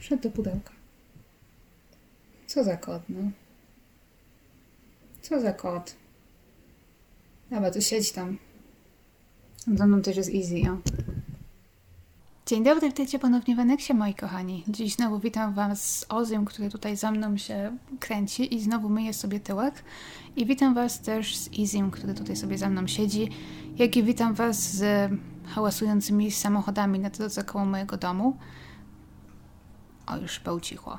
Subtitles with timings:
[0.00, 0.72] Wszedł do pudełka.
[2.46, 3.30] Co za kot, no.
[5.22, 5.94] Co za kot.
[7.50, 8.38] Dobra, to siedź tam.
[9.74, 10.76] Za mną też jest easy, o.
[12.46, 14.64] Dzień dobry, witajcie ponownie w Aneksie, moi kochani.
[14.68, 19.14] Dziś znowu witam Was z Ozym, który tutaj za mną się kręci i znowu myje
[19.14, 19.84] sobie tyłek.
[20.36, 23.28] I witam Was też z Izim, który tutaj sobie za mną siedzi,
[23.76, 25.10] jak i witam Was z
[25.46, 28.36] hałasującymi samochodami na drodze koło mojego domu.
[30.10, 30.98] O, już pełcichło.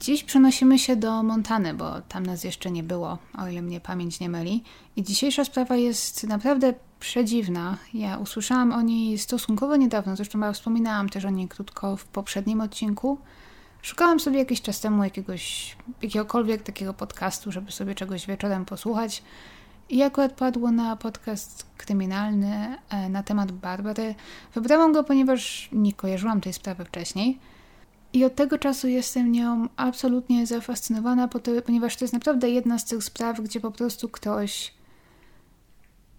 [0.00, 4.20] Dziś przenosimy się do Montany, bo tam nas jeszcze nie było, o ile mnie pamięć
[4.20, 4.62] nie myli.
[4.96, 7.76] I dzisiejsza sprawa jest naprawdę przedziwna.
[7.94, 12.60] Ja usłyszałam o niej stosunkowo niedawno, zresztą ja wspominałam też o niej krótko w poprzednim
[12.60, 13.18] odcinku.
[13.82, 19.22] Szukałam sobie jakiś czas temu jakiegoś, jakiegokolwiek takiego podcastu, żeby sobie czegoś wieczorem posłuchać.
[19.90, 24.14] I akurat padło na podcast kryminalny e, na temat Barbary.
[24.54, 27.38] Wybrałam go, ponieważ nie kojarzyłam tej sprawy wcześniej.
[28.16, 31.28] I od tego czasu jestem nią absolutnie zafascynowana,
[31.64, 34.74] ponieważ to jest naprawdę jedna z tych spraw, gdzie po prostu ktoś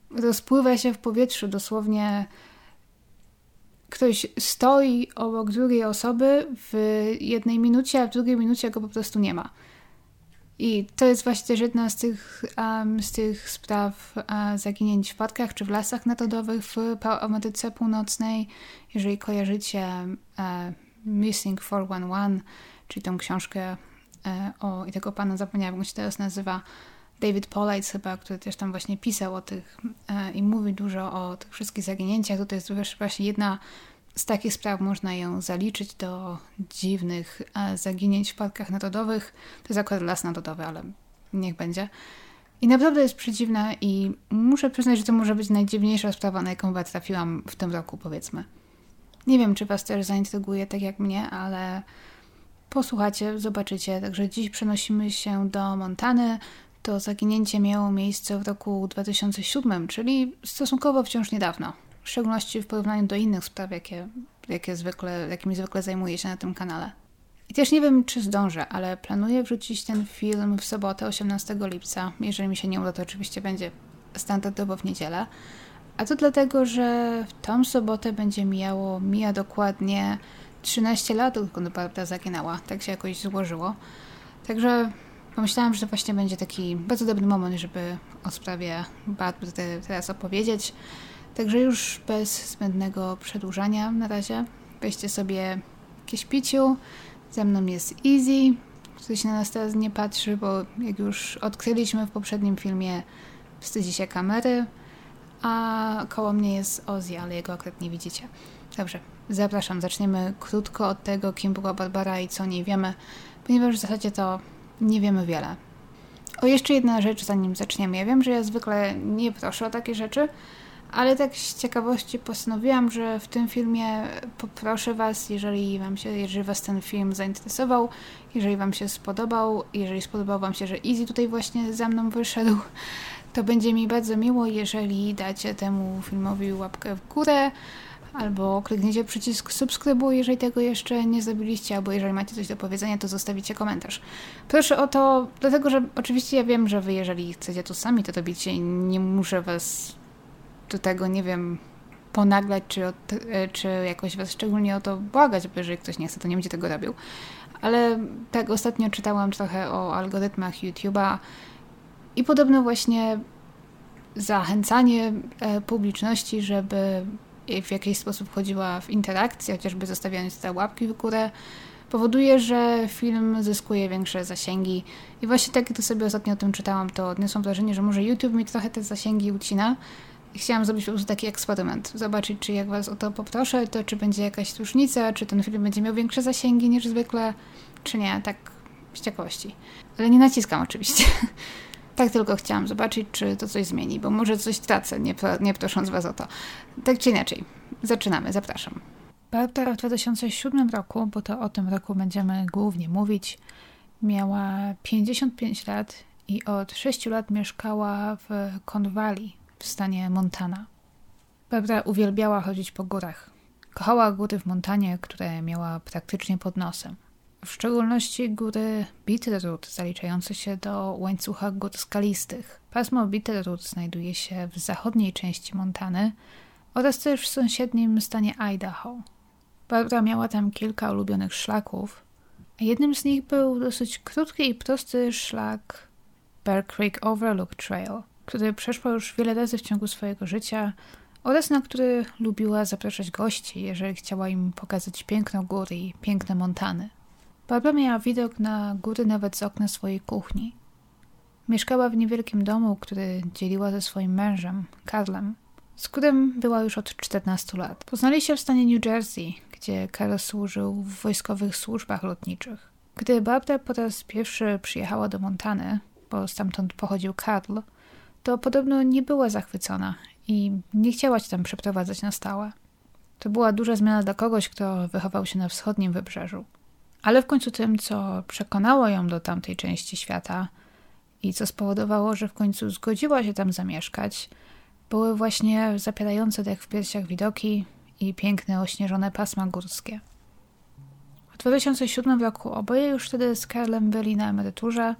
[0.09, 2.27] rozpływa się w powietrzu, dosłownie
[3.89, 6.73] ktoś stoi obok drugiej osoby w
[7.19, 9.49] jednej minucie, a w drugiej minucie go po prostu nie ma.
[10.59, 14.23] I to jest właśnie też jedna z tych, um, z tych spraw uh,
[14.59, 16.77] zaginięć w parkach czy w lasach narodowych w
[17.21, 18.47] Ameryce Północnej.
[18.93, 19.87] Jeżeli kojarzycie
[20.39, 22.41] uh, Missing 411,
[22.87, 23.77] czyli tą książkę
[24.25, 26.61] e, o, i tego pana zapomniałam, jak się teraz nazywa,
[27.19, 31.37] David Pollites chyba, który też tam właśnie pisał o tych e, i mówi dużo o
[31.37, 32.39] tych wszystkich zaginięciach.
[32.47, 33.59] To jest właśnie jedna
[34.15, 39.33] z takich spraw, można ją zaliczyć do dziwnych e, zaginięć w parkach narodowych.
[39.63, 40.83] To jest akurat las narodowy, ale
[41.33, 41.89] niech będzie.
[42.61, 46.73] I naprawdę jest przedziwna i muszę przyznać, że to może być najdziwniejsza sprawa, na jaką
[46.83, 48.43] trafiłam w tym roku, powiedzmy.
[49.27, 51.81] Nie wiem, czy Was też zaintryguje tak jak mnie, ale
[52.69, 54.01] posłuchacie, zobaczycie.
[54.01, 56.39] Także dziś przenosimy się do Montany.
[56.83, 61.73] To zaginięcie miało miejsce w roku 2007, czyli stosunkowo wciąż niedawno.
[62.03, 64.07] W szczególności w porównaniu do innych spraw, jakie,
[64.49, 66.91] jakie zwykle, jakimi zwykle zajmuję się na tym kanale.
[67.49, 72.11] I też nie wiem, czy zdążę, ale planuję wrzucić ten film w sobotę 18 lipca.
[72.19, 73.71] Jeżeli mi się nie uda, to oczywiście będzie
[74.15, 75.25] standardowo w niedzielę.
[75.97, 80.17] A to dlatego, że w tą sobotę będzie mijało, mija dokładnie
[80.61, 82.59] 13 lat, odkąd Barbara zaginęła.
[82.67, 83.75] Tak się jakoś złożyło.
[84.47, 84.91] Także
[85.35, 89.51] pomyślałam, że to właśnie będzie taki bardzo dobry moment, żeby o sprawie Barbary
[89.87, 90.73] teraz opowiedzieć.
[91.35, 94.45] Także już bez zbędnego przedłużania na razie
[94.81, 95.61] weźcie sobie
[95.99, 96.77] jakieś piciu.
[97.31, 98.55] Ze mną jest Easy,
[98.95, 103.03] który się na nas teraz nie patrzy, bo jak już odkryliśmy w poprzednim filmie,
[103.59, 104.65] wstydzi się kamery
[105.41, 108.27] a koło mnie jest Ozzy, ale jego akurat nie widzicie.
[108.77, 108.99] Dobrze,
[109.29, 109.81] zapraszam.
[109.81, 112.93] Zaczniemy krótko od tego, kim była Barbara i co o niej wiemy,
[113.43, 114.39] ponieważ w zasadzie to
[114.81, 115.55] nie wiemy wiele.
[116.41, 117.97] O jeszcze jedna rzecz, zanim zaczniemy.
[117.97, 120.29] Ja wiem, że ja zwykle nie proszę o takie rzeczy,
[120.91, 124.03] ale tak z ciekawości postanowiłam, że w tym filmie
[124.37, 127.89] poproszę Was, jeżeli Wam się, jeżeli Was ten film zainteresował,
[128.35, 132.57] jeżeli Wam się spodobał, jeżeli spodobał Wam się, że Easy tutaj właśnie za mną wyszedł,
[133.37, 137.51] to będzie mi bardzo miło, jeżeli dacie temu filmowi łapkę w górę,
[138.13, 142.97] albo klikniecie przycisk subskrybuj, jeżeli tego jeszcze nie zrobiliście, albo jeżeli macie coś do powiedzenia,
[142.97, 144.01] to zostawicie komentarz.
[144.47, 148.11] Proszę o to, dlatego że oczywiście ja wiem, że wy jeżeli chcecie to sami to
[148.11, 149.95] robicie i nie muszę was
[150.69, 151.57] do tego, nie wiem,
[152.13, 152.95] ponaglać, czy, od,
[153.53, 156.49] czy jakoś was szczególnie o to błagać, bo jeżeli ktoś nie chce, to nie będzie
[156.49, 156.93] tego robił.
[157.61, 157.99] Ale
[158.31, 161.17] tak ostatnio czytałam trochę o algorytmach YouTube'a
[162.17, 163.19] i podobno właśnie
[164.15, 167.05] zachęcanie e, publiczności, żeby
[167.63, 171.31] w jakiś sposób wchodziła w interakcję, chociażby zostawiając te łapki w górę,
[171.89, 174.83] powoduje, że film zyskuje większe zasięgi.
[175.21, 178.33] I właśnie tak, gdy sobie ostatnio o tym czytałam, to odniosłam wrażenie, że może YouTube
[178.33, 179.75] mi trochę te zasięgi ucina.
[180.33, 181.91] I chciałam zrobić po prostu taki eksperyment.
[181.95, 185.63] Zobaczyć, czy jak Was o to poproszę, to czy będzie jakaś różnica, czy ten film
[185.63, 187.33] będzie miał większe zasięgi niż zwykle,
[187.83, 188.35] czy nie, tak
[188.93, 189.55] z ciekawości.
[189.99, 191.03] Ale nie naciskam oczywiście.
[191.97, 195.89] Tak tylko chciałam zobaczyć, czy to coś zmieni, bo może coś tracę, nie, nie prosząc
[195.89, 196.27] Was o to.
[196.83, 197.43] Tak czy inaczej,
[197.83, 198.79] zaczynamy, zapraszam.
[199.31, 203.37] Barbara w 2007 roku, bo to o tym roku będziemy głównie mówić,
[204.01, 208.29] miała 55 lat i od 6 lat mieszkała w
[208.65, 210.65] Con Valley w stanie Montana.
[211.51, 213.29] Barbara uwielbiała chodzić po górach.
[213.73, 216.95] Kochała góry w Montanie, które miała praktycznie pod nosem
[217.45, 222.59] w szczególności góry Bitterroot zaliczające się do łańcucha gór skalistych.
[222.71, 226.11] Pasmo Bitterroot znajduje się w zachodniej części Montany
[226.73, 229.01] oraz też w sąsiednim stanie Idaho.
[229.69, 232.03] Barbara miała tam kilka ulubionych szlaków,
[232.61, 235.87] a jednym z nich był dosyć krótki i prosty szlak
[236.45, 240.73] Bear Creek Overlook Trail, który przeszła już wiele razy w ciągu swojego życia
[241.23, 246.89] oraz na który lubiła zapraszać gości, jeżeli chciała im pokazać piękną góry i piękne montany.
[247.47, 250.55] Barbara miała widok na góry nawet z okna swojej kuchni.
[251.49, 255.35] Mieszkała w niewielkim domu, który dzieliła ze swoim mężem, Karlem,
[255.75, 257.83] z którym była już od 14 lat.
[257.83, 262.69] Poznali się w stanie New Jersey, gdzie Karl służył w wojskowych służbach lotniczych.
[262.95, 265.79] Gdy Barbara po raz pierwszy przyjechała do Montany,
[266.11, 267.59] bo stamtąd pochodził Karl,
[268.23, 269.95] to podobno nie była zachwycona
[270.27, 272.51] i nie chciała się tam przeprowadzać na stałe.
[273.19, 276.45] To była duża zmiana dla kogoś, kto wychował się na wschodnim wybrzeżu.
[277.07, 280.47] Ale w końcu tym, co przekonało ją do tamtej części świata
[281.23, 284.29] i co spowodowało, że w końcu zgodziła się tam zamieszkać,
[284.89, 287.65] były właśnie zapierające dech w piersiach widoki
[287.99, 289.99] i piękne ośnieżone pasma górskie.
[291.31, 294.95] W 2007 roku oboje już wtedy z Karlem byli na emeryturze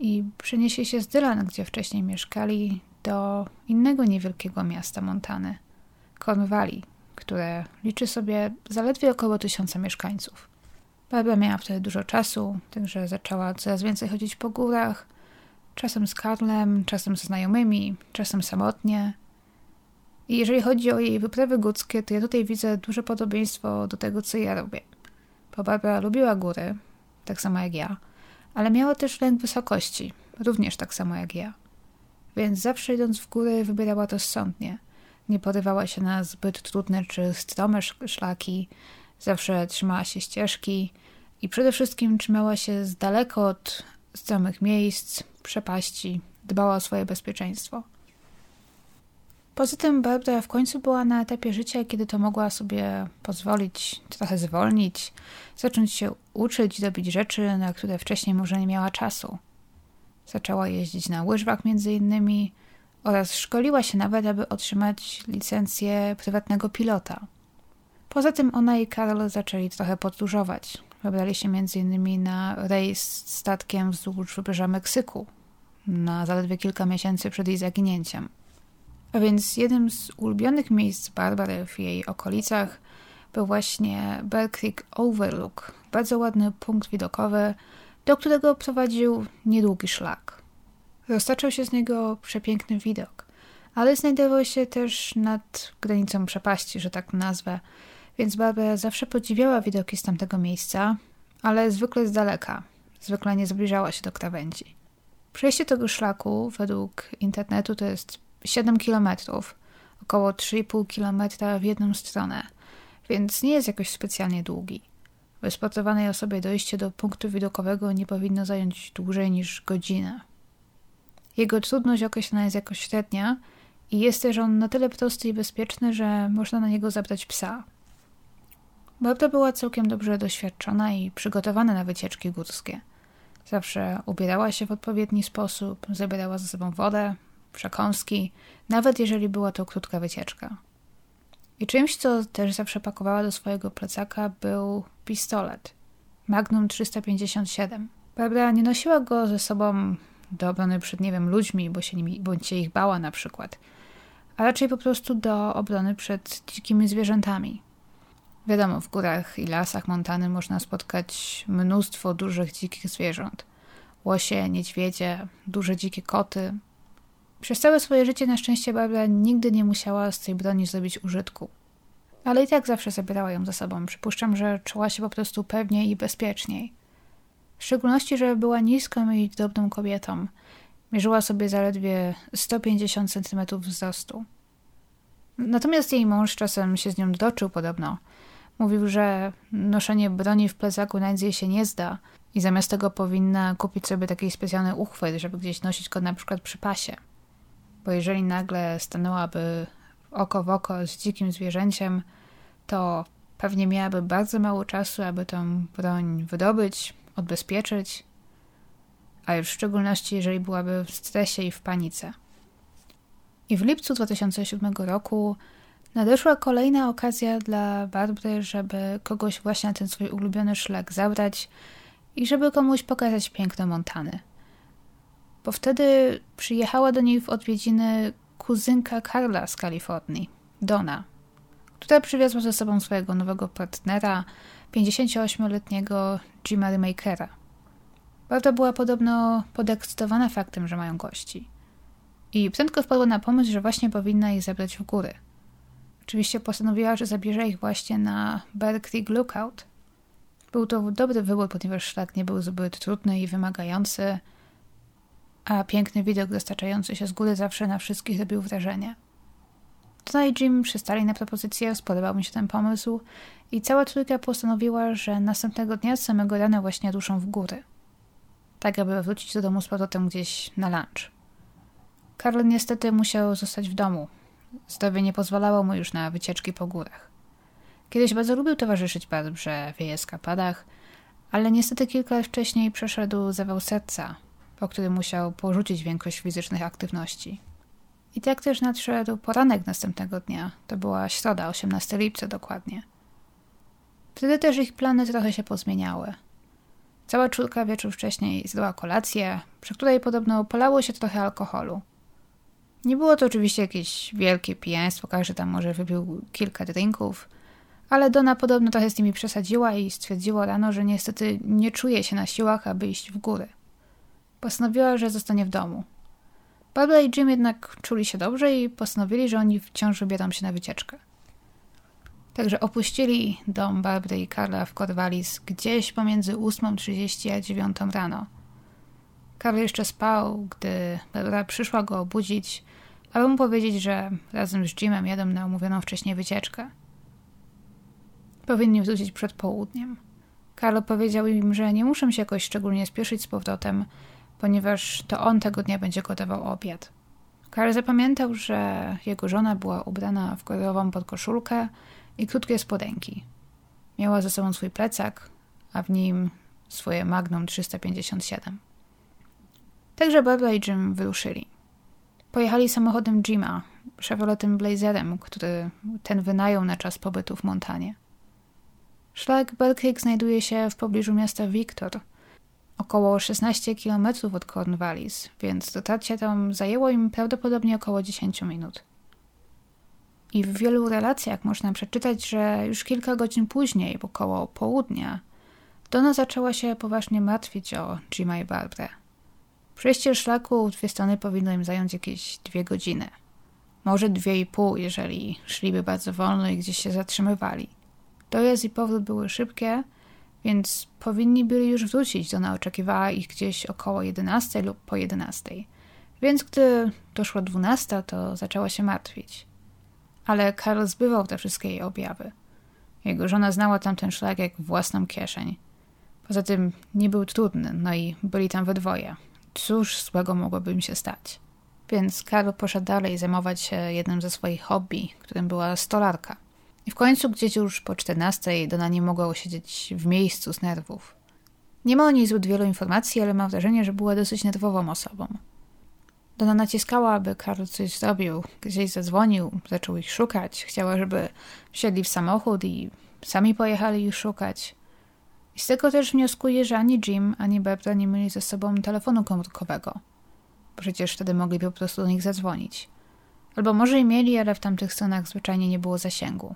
[0.00, 5.58] i przenieśli się z Dylan, gdzie wcześniej mieszkali, do innego niewielkiego miasta Montany,
[6.24, 6.82] Cornwall,
[7.14, 10.55] które liczy sobie zaledwie około tysiąca mieszkańców.
[11.10, 15.06] Barbara miała wtedy dużo czasu, także zaczęła coraz więcej chodzić po górach,
[15.74, 19.12] czasem z Karlem, czasem ze znajomymi, czasem samotnie.
[20.28, 24.22] I jeżeli chodzi o jej wyprawy górskie, to ja tutaj widzę duże podobieństwo do tego,
[24.22, 24.80] co ja robię.
[25.56, 26.74] Bo Barbara lubiła góry,
[27.24, 27.96] tak samo jak ja,
[28.54, 30.12] ale miała też lęk wysokości,
[30.44, 31.54] również tak samo jak ja.
[32.36, 34.78] Więc zawsze idąc w góry wybierała to rozsądnie.
[35.28, 38.68] Nie porywała się na zbyt trudne czy strome szlaki,
[39.20, 40.92] zawsze trzymała się ścieżki
[41.42, 43.82] i przede wszystkim trzymała się z daleko od
[44.14, 47.82] stromych miejsc, przepaści, dbała o swoje bezpieczeństwo.
[49.54, 54.38] Poza tym Barbara w końcu była na etapie życia, kiedy to mogła sobie pozwolić trochę
[54.38, 55.12] zwolnić,
[55.56, 59.38] zacząć się uczyć, robić rzeczy, na które wcześniej może nie miała czasu.
[60.26, 62.52] Zaczęła jeździć na łyżwach między innymi
[63.04, 67.26] oraz szkoliła się nawet, aby otrzymać licencję prywatnego pilota.
[68.16, 70.78] Poza tym ona i Karol zaczęli trochę podróżować.
[71.04, 75.26] Wybrali się innymi na rejs statkiem wzdłuż wybrzeża Meksyku
[75.86, 78.28] na zaledwie kilka miesięcy przed jej zaginięciem.
[79.12, 82.80] A więc jednym z ulubionych miejsc Barbary w jej okolicach
[83.32, 87.54] był właśnie Bear Creek Overlook, bardzo ładny punkt widokowy,
[88.06, 90.42] do którego prowadził niedługi szlak.
[91.08, 93.26] Roztaczał się z niego przepiękny widok,
[93.74, 97.60] ale znajdował się też nad granicą przepaści, że tak nazwę,
[98.18, 100.96] więc Barbara zawsze podziwiała widoki z tamtego miejsca,
[101.42, 102.62] ale zwykle z daleka,
[103.00, 104.74] zwykle nie zbliżała się do krawędzi.
[105.32, 109.08] Przejście tego szlaku według internetu to jest 7 km,
[110.02, 111.22] około 3,5 km
[111.60, 112.46] w jedną stronę,
[113.08, 114.80] więc nie jest jakoś specjalnie długi.
[115.42, 120.20] Wysportowanej osobie dojście do punktu widokowego nie powinno zająć dłużej niż godzinę.
[121.36, 123.36] Jego trudność określona jest jako średnia
[123.90, 127.64] i jest też on na tyle prosty i bezpieczny, że można na niego zabrać psa.
[129.00, 132.80] Barbara była całkiem dobrze doświadczona i przygotowana na wycieczki górskie.
[133.46, 137.14] Zawsze ubierała się w odpowiedni sposób, zabierała ze sobą wodę,
[137.52, 138.32] przekąski,
[138.68, 140.56] nawet jeżeli była to krótka wycieczka.
[141.60, 145.74] I czymś, co też zawsze pakowała do swojego plecaka, był pistolet
[146.28, 147.88] Magnum 357.
[148.16, 149.96] Barbara nie nosiła go ze sobą
[150.32, 153.58] do obrony przed, nie wiem, ludźmi, bo się, nimi, bądź się ich bała na przykład,
[154.36, 157.62] a raczej po prostu do obrony przed dzikimi zwierzętami.
[158.46, 163.44] Wiadomo, w górach i lasach Montany można spotkać mnóstwo dużych dzikich zwierząt.
[164.04, 166.54] Łosie, niedźwiedzie, duże dzikie koty.
[167.40, 171.48] Przez całe swoje życie na szczęście Barbara nigdy nie musiała z tej broni zrobić użytku.
[172.24, 173.86] Ale i tak zawsze zabierała ją ze sobą.
[173.86, 176.72] Przypuszczam, że czuła się po prostu pewniej i bezpieczniej.
[177.58, 180.26] W szczególności, że była niską i drobną kobietą.
[180.92, 184.24] Mierzyła sobie zaledwie 150 cm wzrostu.
[185.38, 187.96] Natomiast jej mąż czasem się z nią doczył podobno–
[188.58, 191.98] Mówił, że noszenie broni w plecaku na nic jej się nie zda
[192.34, 196.40] i zamiast tego powinna kupić sobie taki specjalny uchwyt, żeby gdzieś nosić go na przykład
[196.40, 196.96] przy pasie.
[197.84, 199.66] Bo jeżeli nagle stanęłaby
[200.10, 202.02] oko w oko z dzikim zwierzęciem,
[202.66, 203.04] to
[203.38, 208.04] pewnie miałaby bardzo mało czasu, aby tą broń wydobyć, odbezpieczyć,
[209.26, 212.12] a już w szczególności jeżeli byłaby w stresie i w panice.
[213.48, 215.36] I w lipcu 2007 roku
[215.94, 221.48] Nadeszła kolejna okazja dla Barbary, żeby kogoś właśnie na ten swój ulubiony szlak zabrać
[222.16, 224.18] i żeby komuś pokazać piękne Montany.
[225.44, 230.30] Bo wtedy przyjechała do niej w odwiedziny kuzynka Karla z Kalifornii,
[230.62, 231.04] Donna,
[231.80, 234.24] która przywiozła ze sobą swojego nowego partnera,
[234.72, 237.28] 58-letniego Jima Remakera.
[238.28, 241.48] Barbara była podobno podekscytowana faktem, że mają gości.
[242.32, 245.14] I prędko wpadła na pomysł, że właśnie powinna ich zabrać w góry.
[246.06, 249.64] Oczywiście postanowiła, że zabierze ich właśnie na Bear Creek Lookout.
[250.52, 254.18] Był to dobry wybór, ponieważ szlak nie był zbyt trudny i wymagający,
[255.44, 258.94] a piękny widok dostarczający się z góry zawsze na wszystkich robił wrażenie.
[260.04, 263.00] Tona i Jim przystali na propozycję, spodobał mi się ten pomysł
[263.52, 267.62] i cała trójka postanowiła, że następnego dnia z samego rana właśnie ruszą w góry.
[268.60, 271.10] Tak, aby wrócić do domu z powrotem gdzieś na lunch.
[272.16, 274.08] Karl niestety musiał zostać w domu.
[274.68, 277.10] Zdrowie nie pozwalało mu już na wycieczki po górach.
[277.90, 280.64] Kiedyś bardzo lubił towarzyszyć Barbrze w jej eskapadach,
[281.30, 284.16] ale niestety kilka lat wcześniej przeszedł zawał serca,
[284.58, 287.40] po którym musiał porzucić większość fizycznych aktywności.
[288.14, 290.50] I tak też nadszedł poranek następnego dnia.
[290.66, 292.82] To była środa, 18 lipca dokładnie.
[294.14, 296.14] Wtedy też ich plany trochę się pozmieniały.
[297.06, 301.80] Cała czwórka wieczór wcześniej zdoła kolację, przy której podobno polało się trochę alkoholu.
[302.86, 307.28] Nie było to oczywiście jakieś wielkie pijaństwo, każdy tam może wypił kilka drinków,
[307.90, 312.16] ale Dona podobno trochę z nimi przesadziła i stwierdziła rano, że niestety nie czuje się
[312.16, 313.48] na siłach, aby iść w góry.
[314.40, 315.84] Postanowiła, że zostanie w domu.
[316.74, 320.52] Barbara i Jim jednak czuli się dobrze i postanowili, że oni wciąż wybiorą się na
[320.52, 320.98] wycieczkę.
[322.34, 328.26] Także opuścili dom Barbary i Karla w Corvallis gdzieś pomiędzy 8.30 a 9 rano.
[329.38, 332.64] Karl jeszcze spał, gdy Barbara przyszła go obudzić,
[333.16, 336.70] aby mu powiedzieć, że razem z Jimem jadą na umówioną wcześniej wycieczkę.
[338.46, 339.96] Powinni wrócić przed południem.
[340.54, 343.84] Karl powiedział im, że nie muszą się jakoś szczególnie spieszyć z powrotem,
[344.38, 346.92] ponieważ to on tego dnia będzie gotował obiad.
[347.50, 351.68] Karl zapamiętał, że jego żona była ubrana w kolorową podkoszulkę
[352.18, 353.24] i krótkie spodenki.
[353.98, 355.30] Miała ze sobą swój plecak,
[355.72, 356.30] a w nim
[356.68, 358.58] swoje Magnum 357.
[359.96, 361.55] Także Barbara i Jim wyruszyli.
[362.36, 363.62] Pojechali samochodem Jima,
[364.00, 365.70] Chevroletem Blazerem, który
[366.02, 367.94] ten wynajął na czas pobytu w Montanie.
[369.14, 371.90] Szlak Bear Creek znajduje się w pobliżu miasta Victor,
[372.78, 378.84] około 16 km od Cornwallis, więc dotarcie tam zajęło im prawdopodobnie około 10 minut.
[380.32, 385.20] I w wielu relacjach można przeczytać, że już kilka godzin później, około południa,
[385.90, 389.05] Donna zaczęła się poważnie martwić o Jima i Barbara.
[389.76, 393.08] Przejście szlaku w dwie strony powinno im zająć jakieś dwie godziny.
[393.84, 397.68] Może dwie i pół, jeżeli szliby bardzo wolno i gdzieś się zatrzymywali.
[398.30, 399.82] Dojazd i powrót były szybkie,
[400.44, 402.34] więc powinni byli już wrócić.
[402.34, 405.54] Ona oczekiwała ich gdzieś około 11 lub po 11.
[406.22, 409.46] Więc gdy doszło 12, to zaczęła się martwić.
[410.26, 412.32] Ale Karl zbywał te wszystkie jej objawy.
[413.04, 415.56] Jego żona znała tamten szlak jak własną kieszeń.
[416.28, 419.16] Poza tym nie był trudny, no i byli tam we dwoje.
[419.56, 421.40] Cóż złego mogłoby im się stać?
[421.88, 426.36] Więc Karl poszedł dalej zajmować się jednym ze swoich hobby, którym była stolarka.
[426.86, 431.14] I w końcu gdzieś już po 14 Dona nie mogła usiedzieć w miejscu z nerwów.
[431.84, 435.26] Nie ma o niej zbyt wielu informacji, ale mam wrażenie, że była dosyć nerwową osobą.
[436.38, 440.64] Dona naciskała, aby Karl coś zrobił, gdzieś zadzwonił, zaczął ich szukać.
[440.64, 441.28] Chciała, żeby
[441.72, 442.90] wsiedli w samochód i
[443.24, 444.74] sami pojechali ich szukać.
[445.56, 449.24] I z tego też wnioskuję, że ani Jim, ani Barbara nie mieli ze sobą telefonu
[449.24, 449.98] komórkowego.
[450.76, 452.88] Przecież wtedy mogliby po prostu do nich zadzwonić.
[453.56, 456.54] Albo może i mieli, ale w tamtych stronach zwyczajnie nie było zasięgu.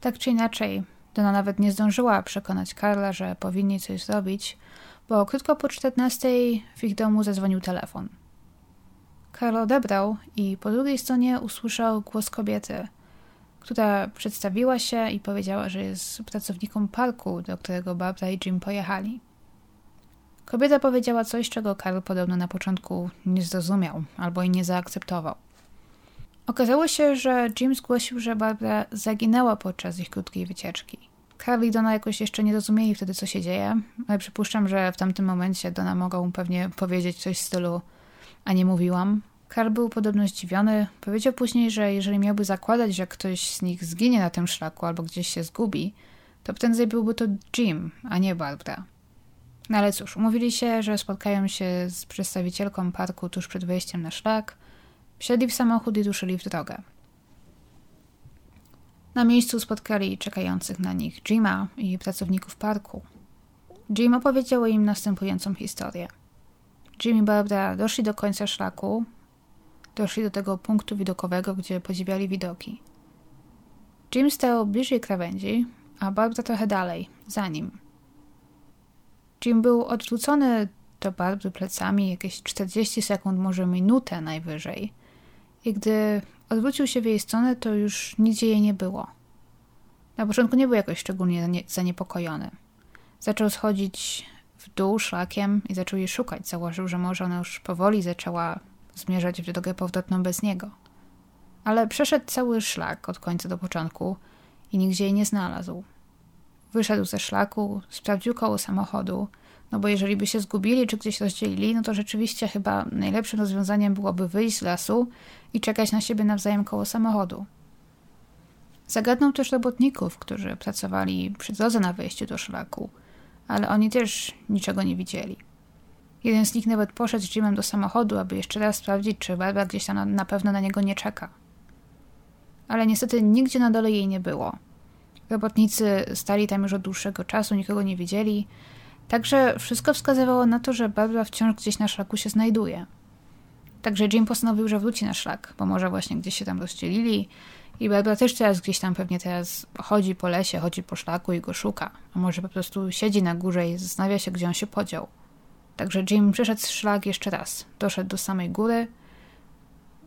[0.00, 0.82] Tak czy inaczej,
[1.14, 4.58] Dona nawet nie zdążyła przekonać Karla, że powinni coś zrobić,
[5.08, 6.28] bo krótko po 14
[6.76, 8.08] w ich domu zadzwonił telefon.
[9.32, 12.88] Karl odebrał i po drugiej stronie usłyszał głos kobiety,
[13.60, 19.20] która przedstawiła się i powiedziała, że jest pracowniką parku, do którego Barbara i Jim pojechali.
[20.44, 25.34] Kobieta powiedziała coś, czego Karl podobno na początku nie zrozumiał albo i nie zaakceptował.
[26.46, 30.98] Okazało się, że Jim zgłosił, że Barbara zaginęła podczas ich krótkiej wycieczki.
[31.44, 34.96] Carl i Donna jakoś jeszcze nie rozumieli wtedy, co się dzieje, ale przypuszczam, że w
[34.96, 37.80] tamtym momencie Donna mogła mu pewnie powiedzieć coś w stylu
[38.48, 39.22] a nie mówiłam.
[39.48, 40.86] Karl był podobno zdziwiony.
[41.00, 45.02] Powiedział później, że jeżeli miałby zakładać, że ktoś z nich zginie na tym szlaku albo
[45.02, 45.94] gdzieś się zgubi,
[46.44, 47.24] to prędzej byłby to
[47.58, 48.84] Jim, a nie Barbara.
[49.70, 54.10] No ale cóż, umówili się, że spotkają się z przedstawicielką parku tuż przed wejściem na
[54.10, 54.54] szlak–
[55.18, 56.82] Wsiedli w samochód i ruszyli w drogę.
[59.14, 63.02] Na miejscu spotkali czekających na nich Jima i pracowników parku.
[63.98, 66.08] Jim opowiedział im następującą historię.
[67.04, 69.04] Jim i Barbara doszli do końca szlaku,
[69.98, 72.80] doszli do tego punktu widokowego, gdzie podziwiali widoki.
[74.14, 75.66] Jim stał bliżej krawędzi,
[76.00, 77.70] a Barbara trochę dalej, za nim.
[79.44, 80.68] Jim był odwrócony
[81.00, 84.92] do Barbary plecami jakieś 40 sekund, może minutę najwyżej.
[85.64, 89.06] I gdy odwrócił się w jej stronę, to już nigdzie jej nie było.
[90.16, 92.50] Na początku nie był jakoś szczególnie zaniepokojony.
[93.20, 94.26] Zaczął schodzić
[94.58, 96.48] w dół szlakiem i zaczął jej szukać.
[96.48, 98.60] Założył, że może ona już powoli zaczęła
[98.94, 100.70] zmierzać w drogę powrotną bez niego.
[101.64, 104.16] Ale przeszedł cały szlak od końca do początku
[104.72, 105.82] i nigdzie jej nie znalazł.
[106.72, 109.28] Wyszedł ze szlaku, sprawdził koło samochodu,
[109.72, 113.94] no bo jeżeli by się zgubili czy gdzieś rozdzielili, no to rzeczywiście chyba najlepszym rozwiązaniem
[113.94, 115.08] byłoby wyjść z lasu
[115.52, 117.46] i czekać na siebie nawzajem koło samochodu.
[118.86, 122.90] Zagadnął też robotników, którzy pracowali przy drodze na wejściu do szlaku,
[123.48, 125.47] ale oni też niczego nie widzieli.
[126.24, 129.66] Jeden z nich nawet poszedł z Jimem do samochodu, aby jeszcze raz sprawdzić, czy Barbara
[129.66, 131.28] gdzieś tam na, na pewno na niego nie czeka.
[132.68, 134.56] Ale niestety nigdzie na dole jej nie było.
[135.30, 138.46] Robotnicy stali tam już od dłuższego czasu, nikogo nie widzieli,
[139.08, 142.86] także wszystko wskazywało na to, że Barbara wciąż gdzieś na szlaku się znajduje.
[143.82, 147.28] Także Jim postanowił, że wróci na szlak, bo może właśnie gdzieś się tam rozdzielili
[147.80, 151.40] i Barbara też teraz gdzieś tam pewnie teraz chodzi po lesie, chodzi po szlaku i
[151.40, 151.90] go szuka.
[152.14, 155.08] A może po prostu siedzi na górze i zastanawia się, gdzie on się podział.
[155.78, 157.64] Także Jim przeszedł szlak jeszcze raz.
[157.78, 158.86] Doszedł do samej góry,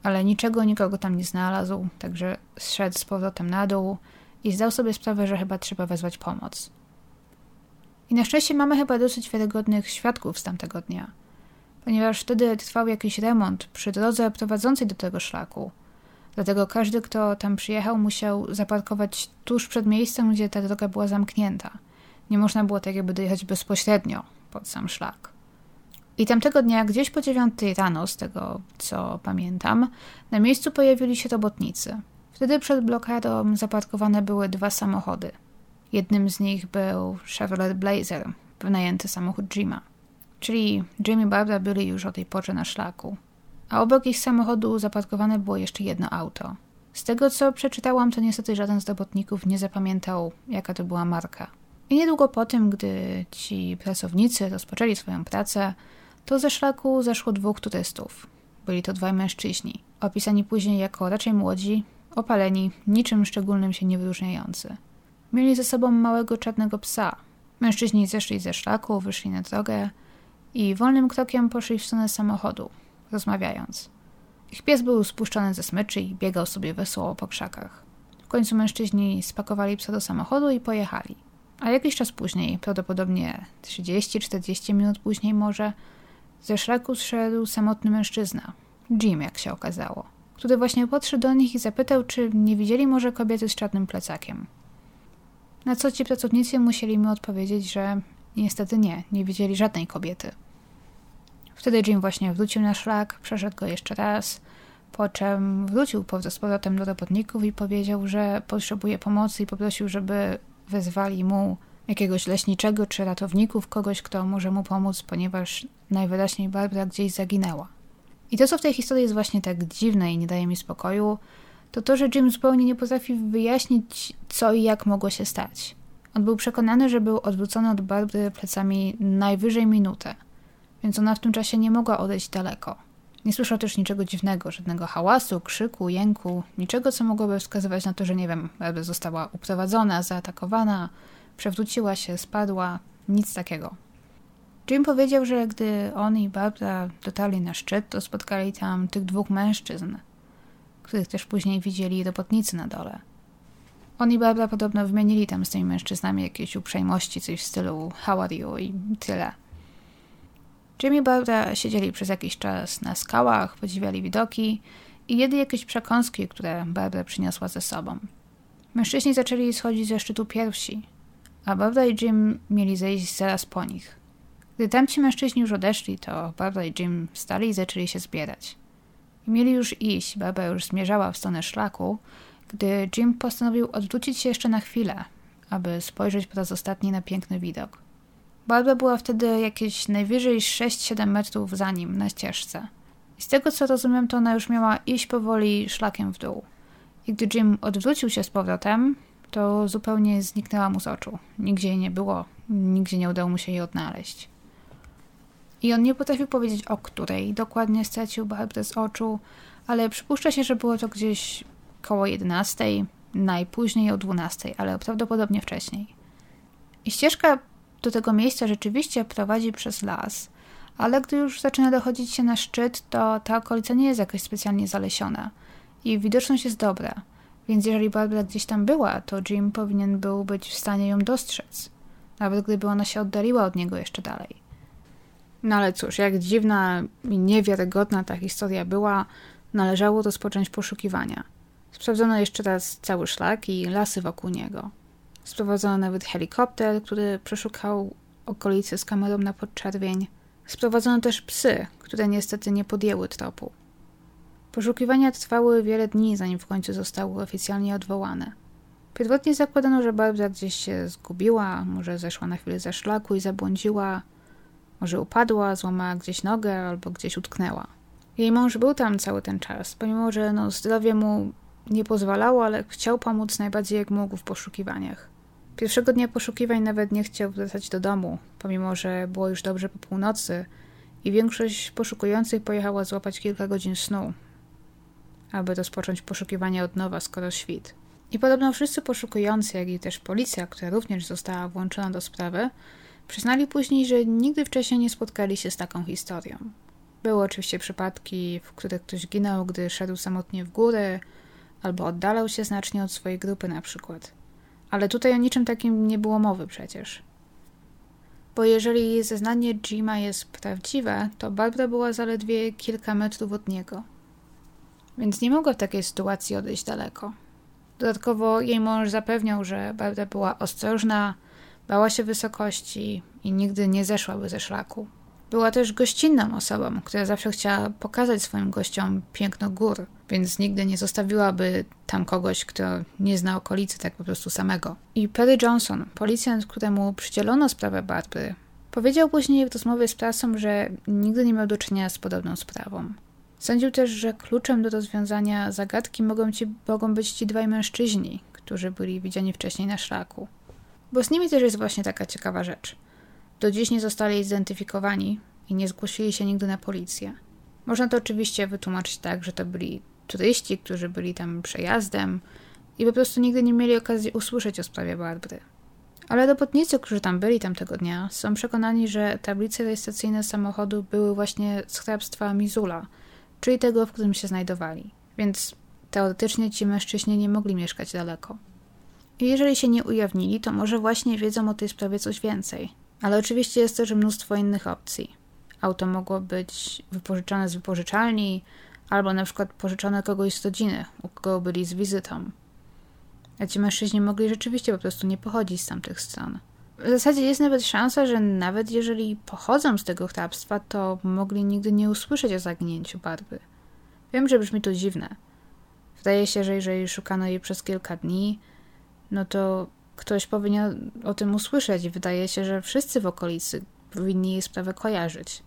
[0.04, 3.98] ale niczego, nikogo tam nie znalazł, także zszedł z powrotem na dół
[4.44, 6.70] i zdał sobie sprawę, że chyba trzeba wezwać pomoc.
[8.10, 11.12] I na szczęście mamy chyba dosyć wiarygodnych świadków z tamtego dnia,
[11.86, 15.72] ponieważ wtedy trwał jakiś remont przy drodze prowadzącej do tego szlaku–
[16.36, 21.72] Dlatego każdy, kto tam przyjechał, musiał zaparkować tuż przed miejscem, gdzie ta droga była zamknięta.
[22.30, 25.31] Nie można było tak jakby dojechać bezpośrednio pod sam szlak.
[26.18, 29.88] I tamtego dnia, gdzieś po dziewiątej rano, z tego co pamiętam,
[30.32, 31.98] na miejscu pojawili się robotnicy.
[32.34, 35.32] Wtedy przed blokadą zaparkowane były dwa samochody.
[35.94, 39.82] Jednym z nich był Chevrolet Blazer, wynajęty samochód Jima.
[40.40, 43.18] Czyli Jim i Barbara byli już o tej porze na szlaku
[43.72, 46.56] a obok ich samochodu zaparkowane było jeszcze jedno auto.
[46.94, 51.48] Z tego co przeczytałam, to niestety żaden z robotników nie zapamiętał, jaka to była marka.
[51.90, 55.74] I niedługo po tym, gdy ci pracownicy rozpoczęli swoją pracę,
[56.26, 58.28] to ze szlaku zeszło dwóch turystów.
[58.66, 61.84] Byli to dwaj mężczyźni, opisani później jako raczej młodzi,
[62.16, 64.78] opaleni, niczym szczególnym się nie wyróżniający.
[65.34, 67.16] Mieli ze sobą małego czarnego psa.
[67.60, 69.90] Mężczyźni zeszli ze szlaku, wyszli na drogę
[70.54, 72.70] i wolnym krokiem poszli w stronę samochodu,
[73.12, 73.90] rozmawiając.
[74.52, 77.84] Ich pies był spuszczony ze smyczy i biegał sobie wesoło po krzakach.
[78.24, 81.16] W końcu mężczyźni spakowali psa do samochodu i pojechali.
[81.60, 85.74] A jakiś czas później, prawdopodobnie 30-40 minut później może,
[86.42, 88.54] ze szlaku zszedł samotny mężczyzna,
[89.04, 93.12] Jim jak się okazało, który właśnie podszedł do nich i zapytał, czy nie widzieli może
[93.12, 94.46] kobiety z czarnym plecakiem.
[95.66, 98.02] Na co ci pracownicy musieli mu odpowiedzieć, że
[98.38, 100.32] niestety nie, nie widzieli żadnej kobiety.
[101.56, 104.42] Wtedy Jim właśnie wrócił na szlak, przeszedł go jeszcze raz,
[104.92, 110.38] po czym wrócił z powrotem do robotników i powiedział, że potrzebuje pomocy i poprosił, żeby
[110.70, 117.14] wezwali mu jakiegoś leśniczego czy ratowników, kogoś, kto może mu pomóc, ponieważ najwyraźniej Barbara gdzieś
[117.14, 117.68] zaginęła.
[118.32, 121.18] I to, co w tej historii jest właśnie tak dziwne i nie daje mi spokoju,
[121.72, 125.76] to to, że Jim zupełnie nie potrafi wyjaśnić, co i jak mogło się stać.
[126.16, 130.16] On był przekonany, że był odwrócony od Barbary plecami najwyżej minutę–
[130.84, 132.76] więc ona w tym czasie nie mogła odejść daleko.
[133.26, 138.06] Nie słyszał też niczego dziwnego, żadnego hałasu, krzyku, jęku, niczego, co mogłoby wskazywać na to,
[138.06, 140.90] że nie wiem, jakby została uprowadzona, zaatakowana,
[141.38, 143.76] przewróciła się, spadła, nic takiego.
[144.72, 149.30] Jim powiedział, że gdy on i Barbara dotarli na szczyt, to spotkali tam tych dwóch
[149.30, 149.96] mężczyzn,
[150.84, 153.00] których też później widzieli robotnicy na dole.
[154.00, 158.22] On i Barbara podobno wymienili tam z tymi mężczyznami jakieś uprzejmości, coś w stylu how
[158.22, 159.32] are you i tyle.
[160.84, 164.62] Jimmy i Barbara siedzieli przez jakiś czas na skałach, podziwiali widoki
[165.08, 168.00] i jedli jakieś przekąski, które Barbara przyniosła ze sobą.
[168.74, 170.82] Mężczyźni zaczęli schodzić ze szczytu pierwsi,
[171.46, 173.96] a Barbara i Jim mieli zejść zaraz po nich.
[174.58, 178.56] Gdy tamci mężczyźni już odeszli, to Barbara i Jim wstali i zaczęli się zbierać.
[179.28, 181.98] Mieli już iść, Barbara już zmierzała w stronę szlaku,
[182.48, 185.06] gdy Jim postanowił odwrócić się jeszcze na chwilę,
[185.50, 187.78] aby spojrzeć po raz ostatni na piękny widok.
[188.48, 192.68] Barbara była wtedy jakieś najwyżej 6-7 metrów za nim na ścieżce.
[193.20, 196.44] I z tego co rozumiem, to ona już miała iść powoli szlakiem w dół.
[197.08, 198.96] I gdy Jim odwrócił się z powrotem,
[199.32, 201.20] to zupełnie zniknęła mu z oczu.
[201.40, 204.30] Nigdzie jej nie było, nigdzie nie udało mu się jej odnaleźć.
[205.62, 209.20] I on nie potrafił powiedzieć, o której dokładnie stracił Barbarę z oczu,
[209.68, 211.44] ale przypuszcza się, że było to gdzieś
[211.82, 212.66] koło 11,
[213.14, 215.88] najpóźniej o 12, ale prawdopodobnie wcześniej.
[216.86, 217.40] I ścieżka
[217.82, 220.30] do tego miejsca rzeczywiście prowadzi przez las,
[220.78, 224.68] ale gdy już zaczyna dochodzić się na szczyt, to ta okolica nie jest jakoś specjalnie
[224.68, 225.32] zalesiona
[225.84, 227.02] i widoczność jest dobra,
[227.52, 231.70] więc jeżeli Barbara gdzieś tam była, to Jim powinien był być w stanie ją dostrzec,
[232.20, 234.36] nawet gdyby ona się oddaliła od niego jeszcze dalej.
[235.44, 239.06] No ale cóż, jak dziwna i niewiarygodna ta historia była,
[239.54, 241.24] należało rozpocząć poszukiwania.
[241.72, 244.70] Sprawdzono jeszcze raz cały szlak i lasy wokół niego.
[245.24, 250.08] Sprowadzono nawet helikopter, który przeszukał okolice z kamerą na podczerwień.
[250.46, 253.52] Sprowadzono też psy, które niestety nie podjęły tropu.
[254.52, 258.32] Poszukiwania trwały wiele dni, zanim w końcu zostały oficjalnie odwołane.
[258.94, 264.02] Pierwotnie zakładano, że Barbara gdzieś się zgubiła, może zeszła na chwilę ze szlaku i zabłądziła,
[264.82, 267.68] może upadła, złamała gdzieś nogę albo gdzieś utknęła.
[268.18, 271.32] Jej mąż był tam cały ten czas, pomimo że no, zdrowie mu
[271.70, 275.10] nie pozwalało, ale chciał pomóc najbardziej jak mógł w poszukiwaniach.
[275.56, 279.80] Pierwszego dnia poszukiwań nawet nie chciał wracać do domu, pomimo że było już dobrze po
[279.80, 280.46] północy
[281.04, 284.14] i większość poszukujących pojechała złapać kilka godzin snu,
[285.32, 287.76] aby rozpocząć poszukiwania od nowa, skoro świt.
[288.12, 292.50] I podobno wszyscy poszukujący, jak i też policja, która również została włączona do sprawy,
[293.08, 296.38] przyznali później, że nigdy wcześniej nie spotkali się z taką historią.
[297.04, 301.00] Były oczywiście przypadki, w których ktoś ginął, gdy szedł samotnie w góry,
[301.62, 304.12] albo oddalał się znacznie od swojej grupy na przykład.
[304.72, 307.04] Ale tutaj o niczym takim nie było mowy przecież.
[308.36, 313.84] Bo jeżeli zeznanie Jima jest prawdziwe, to Barbara była zaledwie kilka metrów od niego.
[314.98, 317.14] Więc nie mogła w takiej sytuacji odejść daleko.
[317.80, 321.14] Dodatkowo jej mąż zapewniał, że Barbara była ostrożna,
[321.68, 324.88] bała się wysokości i nigdy nie zeszłaby ze szlaku.
[325.32, 330.78] Była też gościnną osobą, która zawsze chciała pokazać swoim gościom piękno gór, więc nigdy nie
[330.78, 332.64] zostawiłaby tam kogoś, kto
[333.00, 334.76] nie zna okolicy tak po prostu samego.
[334.96, 338.36] I Perry Johnson, policjant, któremu przydzielono sprawę Barbary,
[338.72, 342.94] powiedział później w rozmowie z prasą, że nigdy nie miał do czynienia z podobną sprawą.
[343.42, 348.72] Sądził też, że kluczem do rozwiązania zagadki mogą, ci, mogą być ci dwaj mężczyźni, którzy
[348.72, 350.28] byli widziani wcześniej na szlaku.
[350.92, 352.76] Bo z nimi też jest właśnie taka ciekawa rzecz.
[353.40, 357.14] Do dziś nie zostali zidentyfikowani i nie zgłosili się nigdy na policję.
[357.66, 362.22] Można to oczywiście wytłumaczyć tak, że to byli turyści, którzy byli tam przejazdem
[362.80, 365.40] i po prostu nigdy nie mieli okazji usłyszeć o sprawie Barbary.
[366.10, 371.64] Ale robotnicy, którzy tam byli tamtego dnia, są przekonani, że tablice rejestracyjne samochodu były właśnie
[371.68, 372.88] z hrabstwa Mizula,
[373.42, 374.92] czyli tego, w którym się znajdowali.
[375.18, 375.56] Więc
[375.92, 378.38] teoretycznie ci mężczyźni nie mogli mieszkać daleko.
[379.20, 382.72] I jeżeli się nie ujawnili, to może właśnie wiedzą o tej sprawie coś więcej.
[383.02, 385.16] Ale oczywiście jest też mnóstwo innych opcji.
[385.62, 388.44] Auto mogło być wypożyczone z wypożyczalni,
[388.90, 392.32] albo na przykład pożyczone kogoś z rodziny, u kogo byli z wizytą.
[393.40, 396.40] A ci mężczyźni mogli rzeczywiście po prostu nie pochodzić z tamtych stron.
[396.86, 401.72] W zasadzie jest nawet szansa, że nawet jeżeli pochodzą z tego hrabstwa, to mogli nigdy
[401.72, 403.40] nie usłyszeć o zaginięciu Barby.
[404.14, 405.16] Wiem, że brzmi to dziwne.
[405.98, 408.40] Wydaje się, że jeżeli szukano jej przez kilka dni,
[409.12, 411.90] no to ktoś powinien o tym usłyszeć.
[411.90, 415.44] Wydaje się, że wszyscy w okolicy powinni jej sprawę kojarzyć.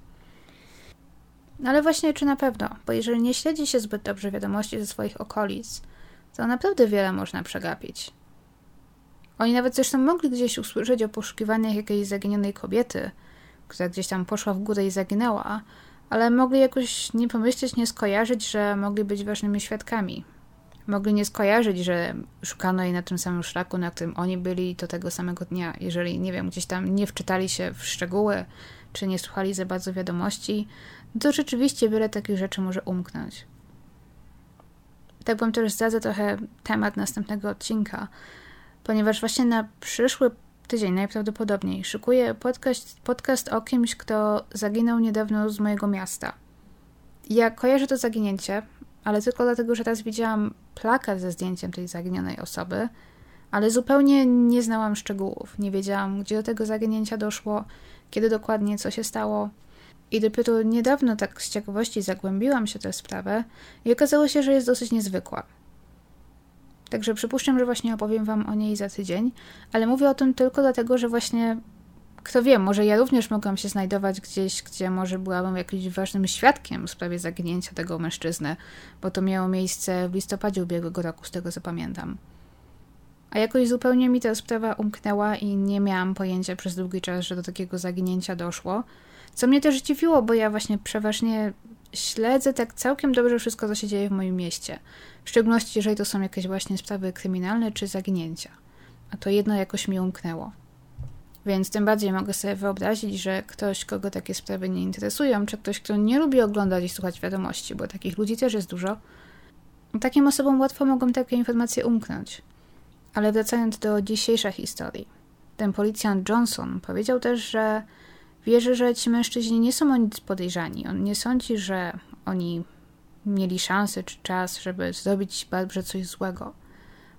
[1.59, 2.69] No ale właśnie czy na pewno?
[2.87, 5.83] Bo jeżeli nie śledzi się zbyt dobrze wiadomości ze swoich okolic,
[6.37, 8.11] to naprawdę wiele można przegapić.
[9.39, 13.11] Oni nawet zresztą mogli gdzieś usłyszeć o poszukiwaniach jakiejś zaginionej kobiety,
[13.69, 15.63] która gdzieś tam poszła w górę i zaginęła,
[16.11, 20.25] ale mogli jakoś nie pomyśleć, nie skojarzyć, że mogli być ważnymi świadkami,
[20.87, 24.87] mogli nie skojarzyć, że szukano jej na tym samym szlaku, na którym oni byli do
[24.87, 25.75] tego samego dnia.
[25.81, 28.45] Jeżeli, nie wiem, gdzieś tam nie wczytali się w szczegóły,
[28.93, 30.69] czy nie słuchali za bardzo wiadomości,
[31.21, 33.47] to rzeczywiście wiele takich rzeczy może umknąć.
[35.25, 38.09] Tak wam też zdradzę trochę temat następnego odcinka,
[38.85, 40.31] ponieważ właśnie na przyszły
[40.69, 46.33] tydzień najprawdopodobniej szykuję podcast, podcast o kimś, kto zaginął niedawno z mojego miasta.
[47.31, 48.63] Ja kojarzę to zaginięcie,
[49.05, 52.89] ale tylko dlatego, że raz widziałam plakat ze zdjęciem tej zaginionej osoby,
[53.51, 55.59] ale zupełnie nie znałam szczegółów.
[55.59, 57.65] Nie wiedziałam, gdzie do tego zaginięcia doszło,
[58.11, 59.49] kiedy dokładnie, co się stało.
[60.11, 63.45] I dopiero niedawno tak z ciekawości zagłębiłam się w tę sprawę
[63.85, 65.43] i okazało się, że jest dosyć niezwykła.
[66.95, 69.33] Także przypuszczam, że właśnie opowiem Wam o niej za tydzień,
[69.73, 71.57] ale mówię o tym tylko dlatego, że właśnie
[72.17, 76.87] kto wie, może ja również mogłam się znajdować gdzieś, gdzie może byłabym jakimś ważnym świadkiem
[76.87, 78.57] w sprawie zaginięcia tego mężczyzny,
[79.03, 82.17] bo to miało miejsce w listopadzie ubiegłego roku, z tego co pamiętam.
[83.31, 87.37] A jakoś zupełnie mi ta sprawa umknęła i nie miałam pojęcia przez długi czas, że
[87.37, 88.85] do takiego zaginięcia doszło.
[89.35, 91.53] Co mnie też dziwiło, bo ja właśnie przeważnie
[91.95, 94.79] śledzę tak całkiem dobrze wszystko, co się dzieje w moim mieście.
[95.25, 98.51] W szczególności, jeżeli to są jakieś właśnie sprawy kryminalne czy zaginięcia.
[99.11, 100.53] A to jedno jakoś mi umknęło.
[101.47, 105.81] Więc tym bardziej mogę sobie wyobrazić, że ktoś, kogo takie sprawy nie interesują, czy ktoś,
[105.81, 108.97] kto nie lubi oglądać i słuchać wiadomości, bo takich ludzi też jest dużo,
[110.01, 112.43] takim osobom łatwo mogą takie informacje umknąć.
[113.15, 115.09] Ale wracając do dzisiejszej historii.
[115.57, 117.83] Ten policjant Johnson powiedział też, że
[118.47, 120.87] wierzy, że ci mężczyźni nie są o nic podejrzani.
[120.89, 122.65] On nie sądzi, że oni
[123.27, 126.53] mieli szansę czy czas, żeby zrobić Barbrze coś złego,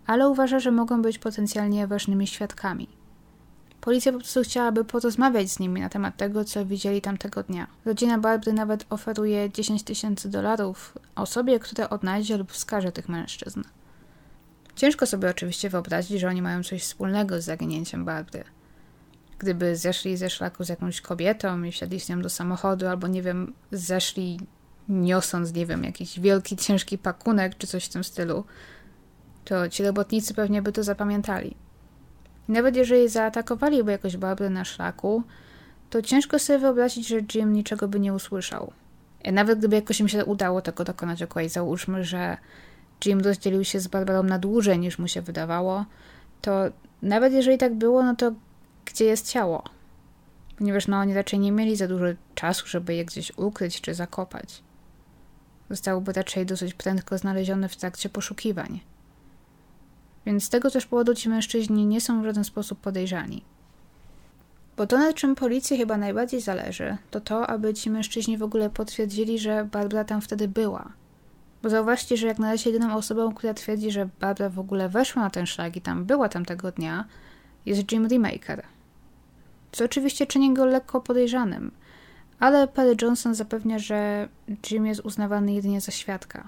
[0.05, 2.87] ale uważa, że mogą być potencjalnie ważnymi świadkami.
[3.81, 7.67] Policja po prostu chciałaby porozmawiać z nimi na temat tego, co widzieli tamtego dnia.
[7.85, 13.61] Rodzina Barbry nawet oferuje 10 tysięcy dolarów osobie, która odnajdzie lub wskaże tych mężczyzn.
[14.75, 18.43] Ciężko sobie oczywiście wyobrazić, że oni mają coś wspólnego z zaginięciem Barbry.
[19.39, 23.21] Gdyby zeszli ze szlaku z jakąś kobietą i wsiadli z nią do samochodu, albo nie
[23.21, 24.39] wiem, zeszli
[24.89, 28.43] niosąc, nie wiem, jakiś wielki, ciężki pakunek czy coś w tym stylu,
[29.45, 31.55] to ci robotnicy pewnie by to zapamiętali.
[32.47, 35.23] Nawet jeżeli zaatakowaliby jakoś Barbrę na szlaku,
[35.89, 38.71] to ciężko sobie wyobrazić, że Jim niczego by nie usłyszał.
[39.31, 42.37] Nawet gdyby jakoś im się udało tego dokonać, ok, załóżmy, że
[43.05, 45.85] Jim rozdzielił się z Barbarą na dłużej niż mu się wydawało,
[46.41, 46.63] to
[47.01, 48.31] nawet jeżeli tak było, no to
[48.85, 49.63] gdzie jest ciało?
[50.57, 54.63] Ponieważ no, oni raczej nie mieli za dużo czasu, żeby je gdzieś ukryć czy zakopać.
[55.69, 58.79] Zostałoby raczej dosyć prędko znalezione w trakcie poszukiwań.
[60.25, 63.43] Więc z tego też powodu ci mężczyźni nie są w żaden sposób podejrzani.
[64.77, 68.69] Bo to, na czym policji chyba najbardziej zależy, to to, aby ci mężczyźni w ogóle
[68.69, 70.91] potwierdzili, że Barbara tam wtedy była.
[71.63, 75.21] Bo zauważcie, że jak na razie jedyną osobą, która twierdzi, że Barbara w ogóle weszła
[75.21, 77.05] na ten szlak i tam była tamtego dnia,
[77.65, 78.63] jest Jim Remaker.
[79.75, 81.71] Co oczywiście czyni go lekko podejrzanym,
[82.39, 84.29] ale Perry Johnson zapewnia, że
[84.71, 86.47] Jim jest uznawany jedynie za świadka.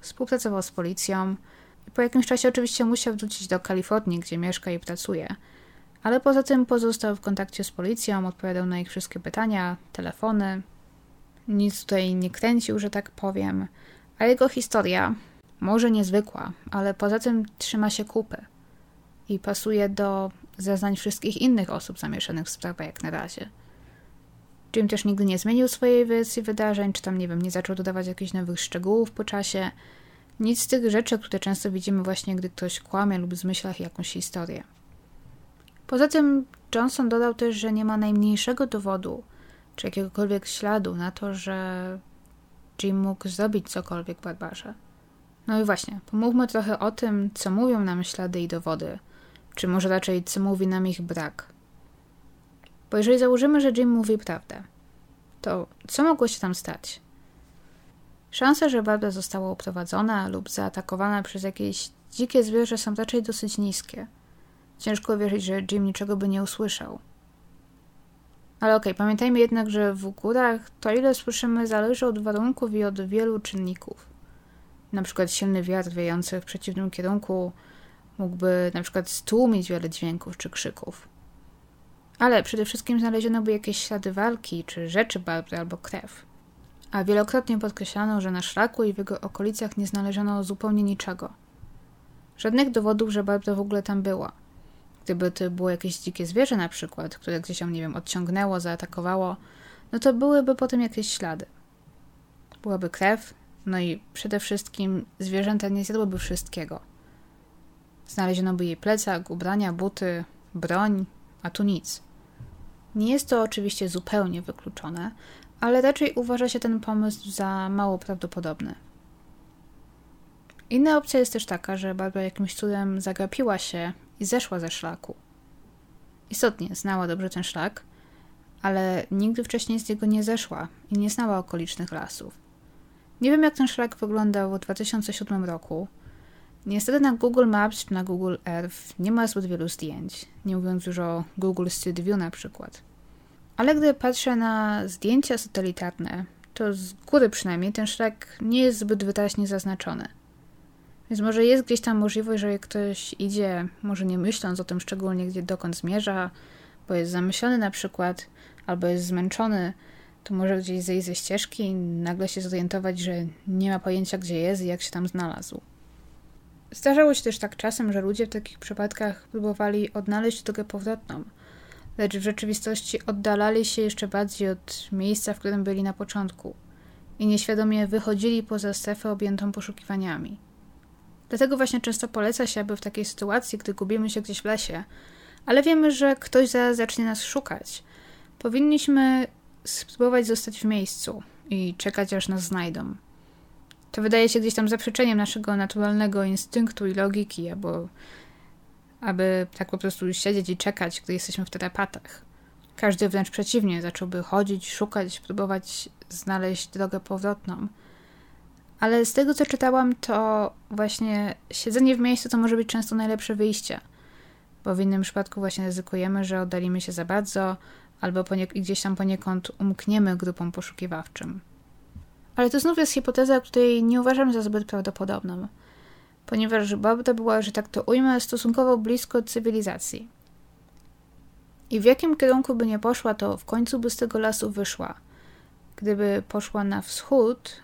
[0.00, 1.36] Współpracował z policją,
[1.94, 5.36] po jakimś czasie oczywiście musiał wrócić do Kalifornii, gdzie mieszka i pracuje,
[6.02, 10.62] ale poza tym pozostał w kontakcie z policją, odpowiadał na ich wszystkie pytania, telefony.
[11.48, 13.66] Nic tutaj nie kręcił, że tak powiem,
[14.18, 15.14] a jego historia,
[15.60, 18.44] może niezwykła, ale poza tym trzyma się kupy
[19.28, 23.48] i pasuje do zeznań wszystkich innych osób zamieszanych w sprawę jak na razie.
[24.76, 28.06] Jim też nigdy nie zmienił swojej wersji wydarzeń, czy tam, nie wiem, nie zaczął dodawać
[28.06, 29.70] jakichś nowych szczegółów po czasie.
[30.40, 34.64] Nic z tych rzeczy, które często widzimy właśnie, gdy ktoś kłamie lub zmyśla jakąś historię.
[35.86, 39.22] Poza tym Johnson dodał też, że nie ma najmniejszego dowodu,
[39.76, 41.98] czy jakiegokolwiek śladu na to, że
[42.82, 44.74] Jim mógł zrobić cokolwiek Barbarze.
[45.46, 48.98] No i właśnie, pomówmy trochę o tym, co mówią nam ślady i dowody,
[49.54, 51.52] czy może raczej co mówi nam ich brak.
[52.90, 54.62] Bo jeżeli założymy, że Jim mówi prawdę,
[55.40, 57.00] to co mogło się tam stać?
[58.30, 64.06] Szanse, że Barbara została uprowadzona lub zaatakowana przez jakieś dzikie zwierzę są raczej dosyć niskie.
[64.78, 66.98] Ciężko wierzyć, że Jim niczego by nie usłyszał.
[68.60, 72.84] Ale okej, okay, pamiętajmy jednak, że w górach to ile słyszymy zależy od warunków i
[72.84, 74.06] od wielu czynników.
[74.92, 77.52] Na przykład silny wiatr wiejący w przeciwnym kierunku
[78.18, 81.08] mógłby na przykład stłumić wiele dźwięków czy krzyków.
[82.18, 86.26] Ale przede wszystkim znaleziono by jakieś ślady walki, czy rzeczy Barbry albo krew
[86.92, 91.32] a wielokrotnie podkreślano, że na szlaku i w jego okolicach nie znaleziono zupełnie niczego.
[92.36, 94.32] Żadnych dowodów, że Barbara w ogóle tam była.
[95.04, 99.36] Gdyby to było jakieś dzikie zwierzę na przykład, które gdzieś tam, nie wiem, odciągnęło, zaatakowało,
[99.92, 101.46] no to byłyby potem jakieś ślady.
[102.62, 103.34] Byłaby krew,
[103.66, 106.80] no i przede wszystkim zwierzęta nie zjadłyby wszystkiego.
[108.12, 111.06] Znaleziono by jej plecak, ubrania, buty, broń,
[111.42, 112.02] a tu nic.
[112.94, 115.10] Nie jest to oczywiście zupełnie wykluczone,
[115.60, 118.74] ale raczej uważa się ten pomysł za mało prawdopodobny.
[120.70, 125.14] Inna opcja jest też taka, że Barbara jakimś cudem zagapiła się i zeszła ze szlaku.
[126.30, 127.82] Istotnie znała dobrze ten szlak,
[128.62, 132.34] ale nigdy wcześniej z niego nie zeszła i nie znała okolicznych lasów.
[133.20, 135.88] Nie wiem, jak ten szlak wyglądał w 2007 roku.
[136.66, 140.86] Niestety na Google Maps czy na Google Earth nie ma zbyt wielu zdjęć, nie mówiąc
[140.86, 142.82] już o Google Street View na przykład.
[143.56, 149.04] Ale gdy patrzę na zdjęcia satelitarne, to z góry przynajmniej ten szlak nie jest zbyt
[149.04, 150.08] wyraźnie zaznaczony.
[151.10, 154.80] Więc może jest gdzieś tam możliwość, że jak ktoś idzie, może nie myśląc o tym
[154.80, 156.30] szczególnie, gdzie dokąd zmierza,
[156.88, 158.26] bo jest zamyślony na przykład,
[158.66, 159.72] albo jest zmęczony,
[160.24, 163.12] to może gdzieś zejść ze ścieżki i nagle się zorientować, że
[163.48, 165.60] nie ma pojęcia, gdzie jest i jak się tam znalazł.
[166.72, 171.24] Zdarzało się też tak czasem, że ludzie w takich przypadkach próbowali odnaleźć drogę powrotną–
[171.98, 176.54] lecz w rzeczywistości oddalali się jeszcze bardziej od miejsca, w którym byli na początku
[177.18, 180.38] i nieświadomie wychodzili poza strefę objętą poszukiwaniami.
[181.28, 184.84] Dlatego właśnie często poleca się, aby w takiej sytuacji, gdy gubimy się gdzieś w lesie,
[185.46, 187.82] ale wiemy, że ktoś zaraz zacznie nas szukać,
[188.38, 189.26] powinniśmy
[189.64, 192.94] spróbować zostać w miejscu i czekać, aż nas znajdą.
[193.92, 197.88] To wydaje się gdzieś tam zaprzeczeniem naszego naturalnego instynktu i logiki, albo
[199.00, 202.24] aby tak po prostu siedzieć i czekać, gdy jesteśmy w terapatach.
[202.76, 207.68] Każdy wręcz przeciwnie, zacząłby chodzić, szukać, próbować znaleźć drogę powrotną.
[208.80, 213.34] Ale z tego, co czytałam, to właśnie siedzenie w miejscu to może być często najlepsze
[213.34, 213.80] wyjście,
[214.64, 217.56] bo w innym przypadku właśnie ryzykujemy, że oddalimy się za bardzo,
[218.00, 218.24] albo
[218.54, 221.40] gdzieś tam poniekąd umkniemy grupom poszukiwawczym.
[222.36, 225.46] Ale to znów jest hipoteza, której nie uważam za zbyt prawdopodobną,
[226.26, 230.08] ponieważ Babda była, że tak to ujmę, stosunkowo blisko cywilizacji.
[231.70, 234.94] I w jakim kierunku by nie poszła, to w końcu by z tego lasu wyszła.
[235.76, 237.56] Gdyby poszła na wschód,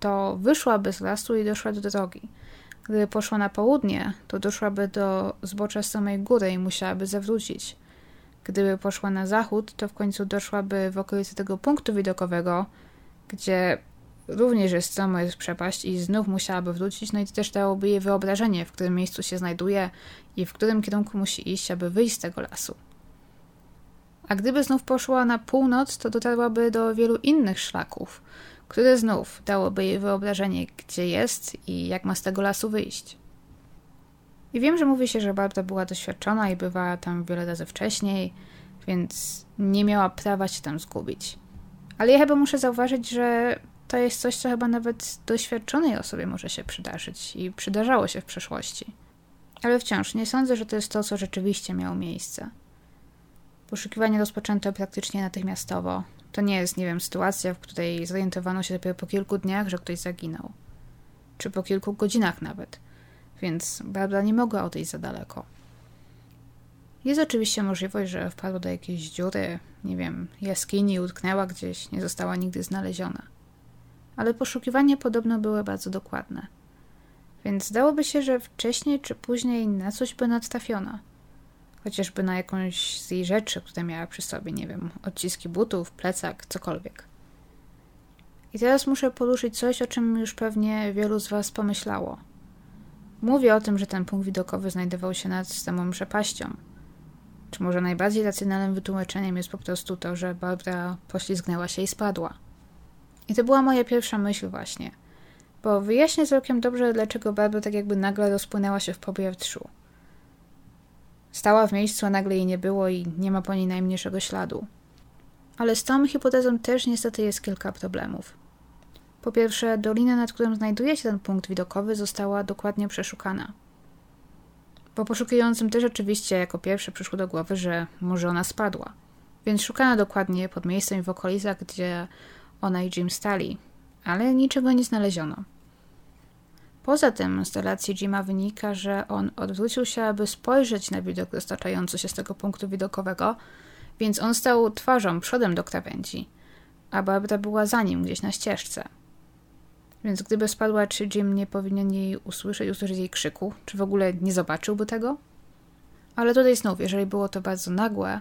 [0.00, 2.28] to wyszłaby z lasu i doszła do drogi.
[2.84, 7.76] Gdyby poszła na południe, to doszłaby do zbocza samej góry i musiałaby zawrócić.
[8.44, 12.66] Gdyby poszła na zachód, to w końcu doszłaby w okolicy tego punktu widokowego,
[13.28, 13.78] gdzie
[14.28, 18.64] również jest stromo jest przepaść i znów musiałaby wrócić, no i też dałoby jej wyobrażenie,
[18.64, 19.90] w którym miejscu się znajduje
[20.36, 22.74] i w którym kierunku musi iść, aby wyjść z tego lasu.
[24.28, 28.22] A gdyby znów poszła na północ, to dotarłaby do wielu innych szlaków,
[28.68, 33.18] które znów dałoby jej wyobrażenie, gdzie jest i jak ma z tego lasu wyjść.
[34.52, 38.32] I wiem, że mówi się, że Barbara była doświadczona i bywała tam wiele razy wcześniej,
[38.86, 41.38] więc nie miała prawa się tam zgubić.
[41.98, 46.48] Ale ja chyba muszę zauważyć, że to jest coś, co chyba nawet doświadczonej osobie może
[46.48, 48.86] się przydarzyć i przydarzało się w przeszłości.
[49.62, 52.50] Ale wciąż nie sądzę, że to jest to, co rzeczywiście miało miejsce.
[53.70, 56.02] Poszukiwanie rozpoczęto praktycznie natychmiastowo.
[56.32, 59.78] To nie jest, nie wiem, sytuacja, w której zorientowano się dopiero po kilku dniach, że
[59.78, 60.52] ktoś zaginął.
[61.38, 62.80] Czy po kilku godzinach nawet.
[63.42, 65.44] Więc Barbara nie mogła odejść za daleko.
[67.04, 72.36] Jest oczywiście możliwość, że wpadła do jakiejś dziury, nie wiem, jaskini, utknęła gdzieś, nie została
[72.36, 73.22] nigdy znaleziona.
[74.16, 76.46] Ale poszukiwania podobno były bardzo dokładne.
[77.44, 80.98] Więc zdałoby się, że wcześniej czy później na coś by nadtrafiona.
[81.84, 86.46] Chociażby na jakąś z jej rzeczy, które miała przy sobie, nie wiem, odciski butów, plecak,
[86.46, 87.04] cokolwiek.
[88.54, 92.18] I teraz muszę poruszyć coś, o czym już pewnie wielu z Was pomyślało.
[93.22, 96.56] Mówię o tym, że ten punkt widokowy znajdował się nad samą przepaścią,
[97.54, 102.34] czy może najbardziej racjonalnym wytłumaczeniem jest po prostu to, że Barbara poślizgnęła się i spadła.
[103.28, 104.90] I to była moja pierwsza myśl właśnie.
[105.62, 109.68] Bo wyjaśnię całkiem dobrze, dlaczego Barbara tak jakby nagle rozpłynęła się w powietrzu.
[111.32, 114.66] Stała w miejscu, a nagle jej nie było i nie ma po niej najmniejszego śladu.
[115.58, 118.34] Ale z tą hipotezą też niestety jest kilka problemów.
[119.22, 123.52] Po pierwsze, dolina, nad którą znajduje się ten punkt widokowy, została dokładnie przeszukana–
[124.96, 128.92] bo poszukującym też oczywiście jako pierwsze przyszło do głowy, że może ona spadła.
[129.46, 132.08] Więc szukano dokładnie pod miejscem i w okolicach, gdzie
[132.60, 133.58] ona i Jim stali,
[134.04, 135.36] ale niczego nie znaleziono.
[136.82, 141.98] Poza tym z relacji Jima wynika, że on odwrócił się, aby spojrzeć na widok dostaczający
[141.98, 143.36] się z tego punktu widokowego,
[144.00, 146.28] więc on stał twarzą, przodem do krawędzi,
[146.90, 148.84] a Barbara była za nim gdzieś na ścieżce.
[150.04, 153.52] Więc gdyby spadła, czy Jim nie powinien jej usłyszeć, usłyszeć jej krzyku?
[153.64, 155.16] Czy w ogóle nie zobaczyłby tego?
[156.16, 158.20] Ale tutaj znów, jeżeli było to bardzo nagłe,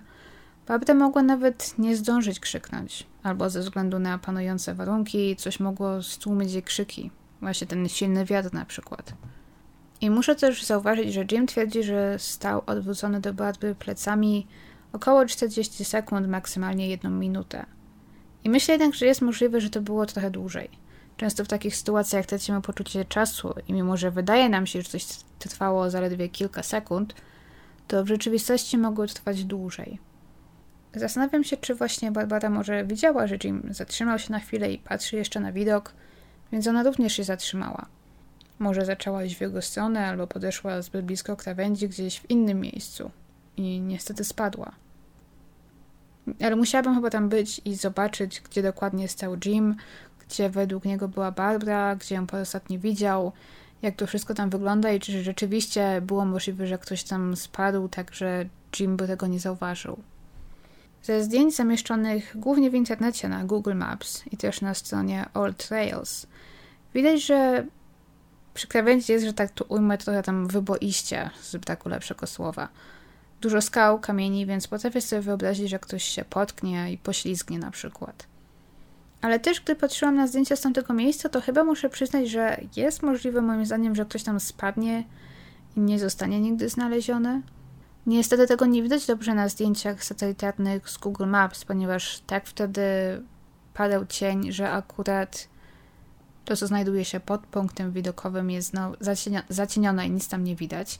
[0.67, 6.54] Babda mogła nawet nie zdążyć krzyknąć, albo ze względu na panujące warunki coś mogło stłumić
[6.54, 7.12] jej krzyki.
[7.41, 9.13] Właśnie ten silny wiatr na przykład.
[10.02, 14.48] I muszę też zauważyć, że Jim twierdzi, że stał odwrócony do Barbary plecami
[14.93, 17.65] około 40 sekund, maksymalnie jedną minutę.
[18.43, 20.69] I myślę jednak, że jest możliwe, że to było trochę dłużej.
[21.17, 25.06] Często w takich sytuacjach tracimy poczucie czasu i mimo, że wydaje nam się, że coś
[25.39, 27.13] trwało zaledwie kilka sekund,
[27.88, 29.99] to w rzeczywistości mogło trwać dłużej.
[30.95, 35.15] Zastanawiam się, czy właśnie Barbara może widziała, że Jim zatrzymał się na chwilę i patrzy
[35.15, 35.93] jeszcze na widok,
[36.52, 37.85] więc ona również się zatrzymała.
[38.60, 43.12] Może zaczęła iść w jego stronę, albo podeszła zbyt blisko krawędzi gdzieś w innym miejscu
[43.58, 44.71] i niestety spadła.
[46.42, 49.75] Ale musiałabym chyba tam być i zobaczyć, gdzie dokładnie stał Jim,
[50.30, 53.32] gdzie według niego była Barbara, gdzie ją po ostatni widział,
[53.82, 58.13] jak to wszystko tam wygląda i czy rzeczywiście było możliwe, że ktoś tam spadł, tak
[58.15, 58.46] że
[58.80, 60.00] Jim by tego nie zauważył.
[61.04, 66.28] Ze zdjęć zamieszczonych głównie w internecie na Google Maps i też na stronie All Trails
[66.94, 67.65] widać, że
[68.54, 72.67] przy krawędzi jest, że tak tu ujmę trochę tam wyboiście, z braku lepszego słowa.
[73.42, 78.33] Dużo skał, kamieni, więc potrafię sobie wyobrazić, że ktoś się potknie i poślizgnie na przykład
[79.24, 83.04] Ale też, gdy patrzyłam na zdjęcia z tamtego miejsca, to chyba muszę przyznać, że jest
[83.04, 85.04] możliwe moim zdaniem, że ktoś tam spadnie
[85.78, 87.42] i nie zostanie nigdy znaleziony.
[88.06, 92.82] Niestety tego nie widać dobrze na zdjęciach satelitarnych z Google Maps, ponieważ tak wtedy
[93.74, 95.48] padał cień, że akurat
[96.46, 98.92] to, co znajduje się pod punktem widokowym, jest no,
[99.50, 101.00] zacienione i nic tam nie widać.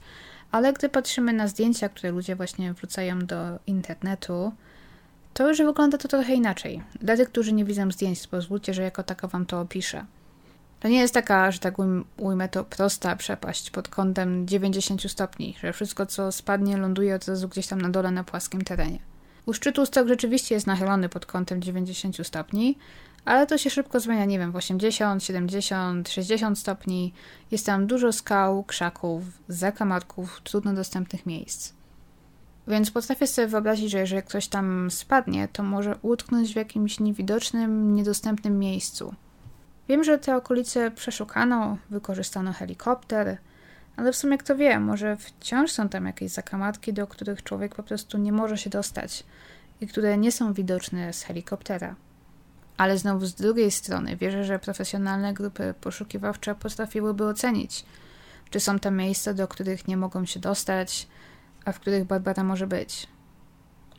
[0.52, 4.52] Ale gdy patrzymy na zdjęcia, które ludzie właśnie wrzucają do internetu,
[5.34, 6.84] to już wygląda to trochę inaczej.
[7.02, 10.06] Dla tych, którzy nie widzą zdjęć, pozwólcie, że jako taka wam to opiszę.
[10.80, 11.76] To nie jest taka, że tak
[12.18, 17.50] ujmę to, prosta przepaść pod kątem 90 stopni, że wszystko, co spadnie, ląduje od razu
[17.50, 19.00] gdzieś tam na dole na płaskim terenie.
[19.46, 22.78] U szczytu stok rzeczywiście jest nachylony pod kątem 90 stopni,
[23.26, 27.14] ale to się szybko zmienia, nie wiem, w 80, 70, 60 stopni.
[27.52, 31.74] Jest tam dużo skał, krzaków, zakamarków, trudno dostępnych miejsc.
[32.68, 37.96] Więc potrafię sobie wyobrazić, że jeżeli ktoś tam spadnie, to może utknąć w jakimś niewidocznym,
[37.96, 39.16] niedostępnym miejscu.
[39.90, 43.38] Wiem, że te okolice przeszukano, wykorzystano helikopter,
[43.96, 47.84] ale w sumie kto wie, może wciąż są tam jakieś zakamarki, do których człowiek po
[47.84, 49.24] prostu nie może się dostać
[49.82, 51.96] i które nie są widoczne z helikoptera.
[52.78, 57.86] Ale znowu z drugiej strony wierzę, że profesjonalne grupy poszukiwawcze potrafiłyby ocenić,
[58.50, 61.08] czy są tam miejsca, do których nie mogą się dostać,
[61.66, 63.08] a w których Barbara może być.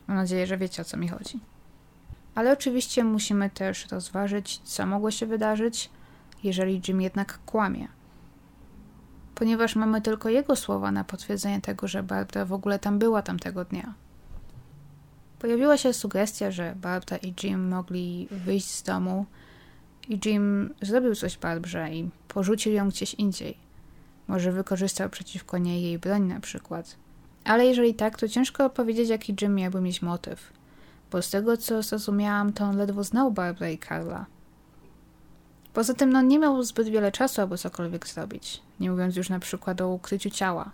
[0.07, 1.39] Mam nadzieję, że wiecie o co mi chodzi.
[2.35, 5.89] Ale oczywiście musimy też rozważyć, co mogło się wydarzyć,
[6.43, 7.87] jeżeli Jim jednak kłamie.
[9.35, 13.65] Ponieważ mamy tylko jego słowa na potwierdzenie tego, że Barbara w ogóle tam była tamtego
[13.65, 13.93] dnia.
[15.39, 19.25] Pojawiła się sugestia, że Barbara i Jim mogli wyjść z domu
[20.09, 23.57] i Jim zrobił coś Barbrze i porzucił ją gdzieś indziej.
[24.27, 26.95] Może wykorzystał przeciwko niej jej broń na przykład.
[27.45, 30.53] Ale jeżeli tak, to ciężko powiedzieć, jaki Jim miałby mieć motyw.
[31.11, 34.25] Bo z tego, co zrozumiałam, to on ledwo znał Barbara i Karla.
[35.73, 38.61] Poza tym, no, nie miał zbyt wiele czasu, aby cokolwiek zrobić.
[38.79, 40.71] Nie mówiąc już na przykład o ukryciu ciała.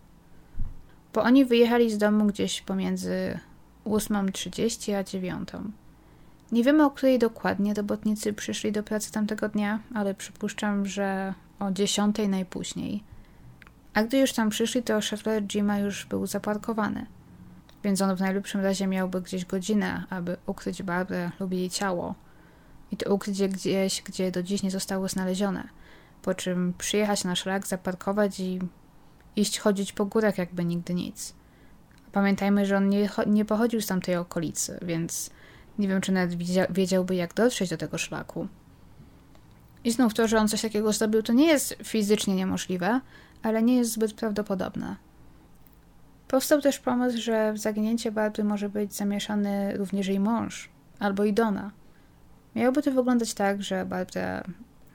[1.13, 3.39] Bo oni wyjechali z domu gdzieś pomiędzy
[3.85, 5.49] 8.30 a 9.
[6.51, 11.71] Nie wiemy, o której dokładnie robotnicy przyszli do pracy tamtego dnia, ale przypuszczam, że o
[11.71, 13.03] 10 najpóźniej.
[13.93, 17.05] A gdy już tam przyszli, to Chevrolet Jima już był zaparkowany.
[17.83, 22.15] Więc on w najlepszym razie miałby gdzieś godzinę, aby ukryć Barbrę lub jej ciało.
[22.91, 25.67] I to ukryć je gdzieś, gdzie do dziś nie zostało znalezione.
[26.21, 28.59] Po czym przyjechać na szlak, zaparkować i
[29.35, 31.33] iść chodzić po górach jakby nigdy nic.
[32.11, 35.29] Pamiętajmy, że on nie, nie pochodził z tamtej okolicy, więc
[35.79, 36.35] nie wiem, czy nawet
[36.69, 38.47] wiedziałby, jak dotrzeć do tego szlaku.
[39.83, 43.01] I znów to, że on coś takiego zrobił, to nie jest fizycznie niemożliwe,
[43.43, 44.95] ale nie jest zbyt prawdopodobne.
[46.27, 50.69] Powstał też pomysł, że w zaginięcie Barbry może być zamieszany również jej mąż,
[50.99, 51.71] albo i Dona.
[52.55, 54.43] Miałoby to wyglądać tak, że Barbara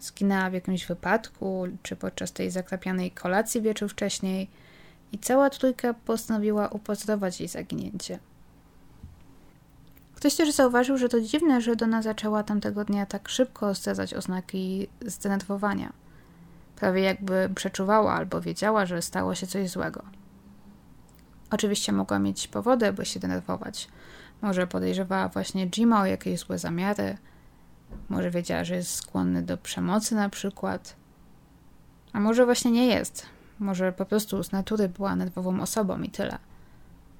[0.00, 4.50] zginęła w jakimś wypadku, czy podczas tej zakrapianej kolacji wieczór wcześniej
[5.12, 8.18] i cała trójka postanowiła upozorować jej zaginięcie.
[10.14, 14.88] Ktoś też zauważył, że to dziwne, że Dona zaczęła tamtego dnia tak szybko zdradzać oznaki
[15.06, 15.92] zdenerwowania–
[16.76, 20.02] prawie jakby przeczuwała albo wiedziała, że stało się coś złego.
[21.50, 23.88] Oczywiście mogła mieć powody, by się denerwować.
[24.42, 27.16] Może podejrzewała właśnie Jima o jakieś złe zamiary,
[28.08, 30.96] może wiedziała, że jest skłonny do przemocy na przykład.
[32.12, 33.26] A może właśnie nie jest.
[33.58, 36.38] Może po prostu z natury była nerwową osobą i tyle.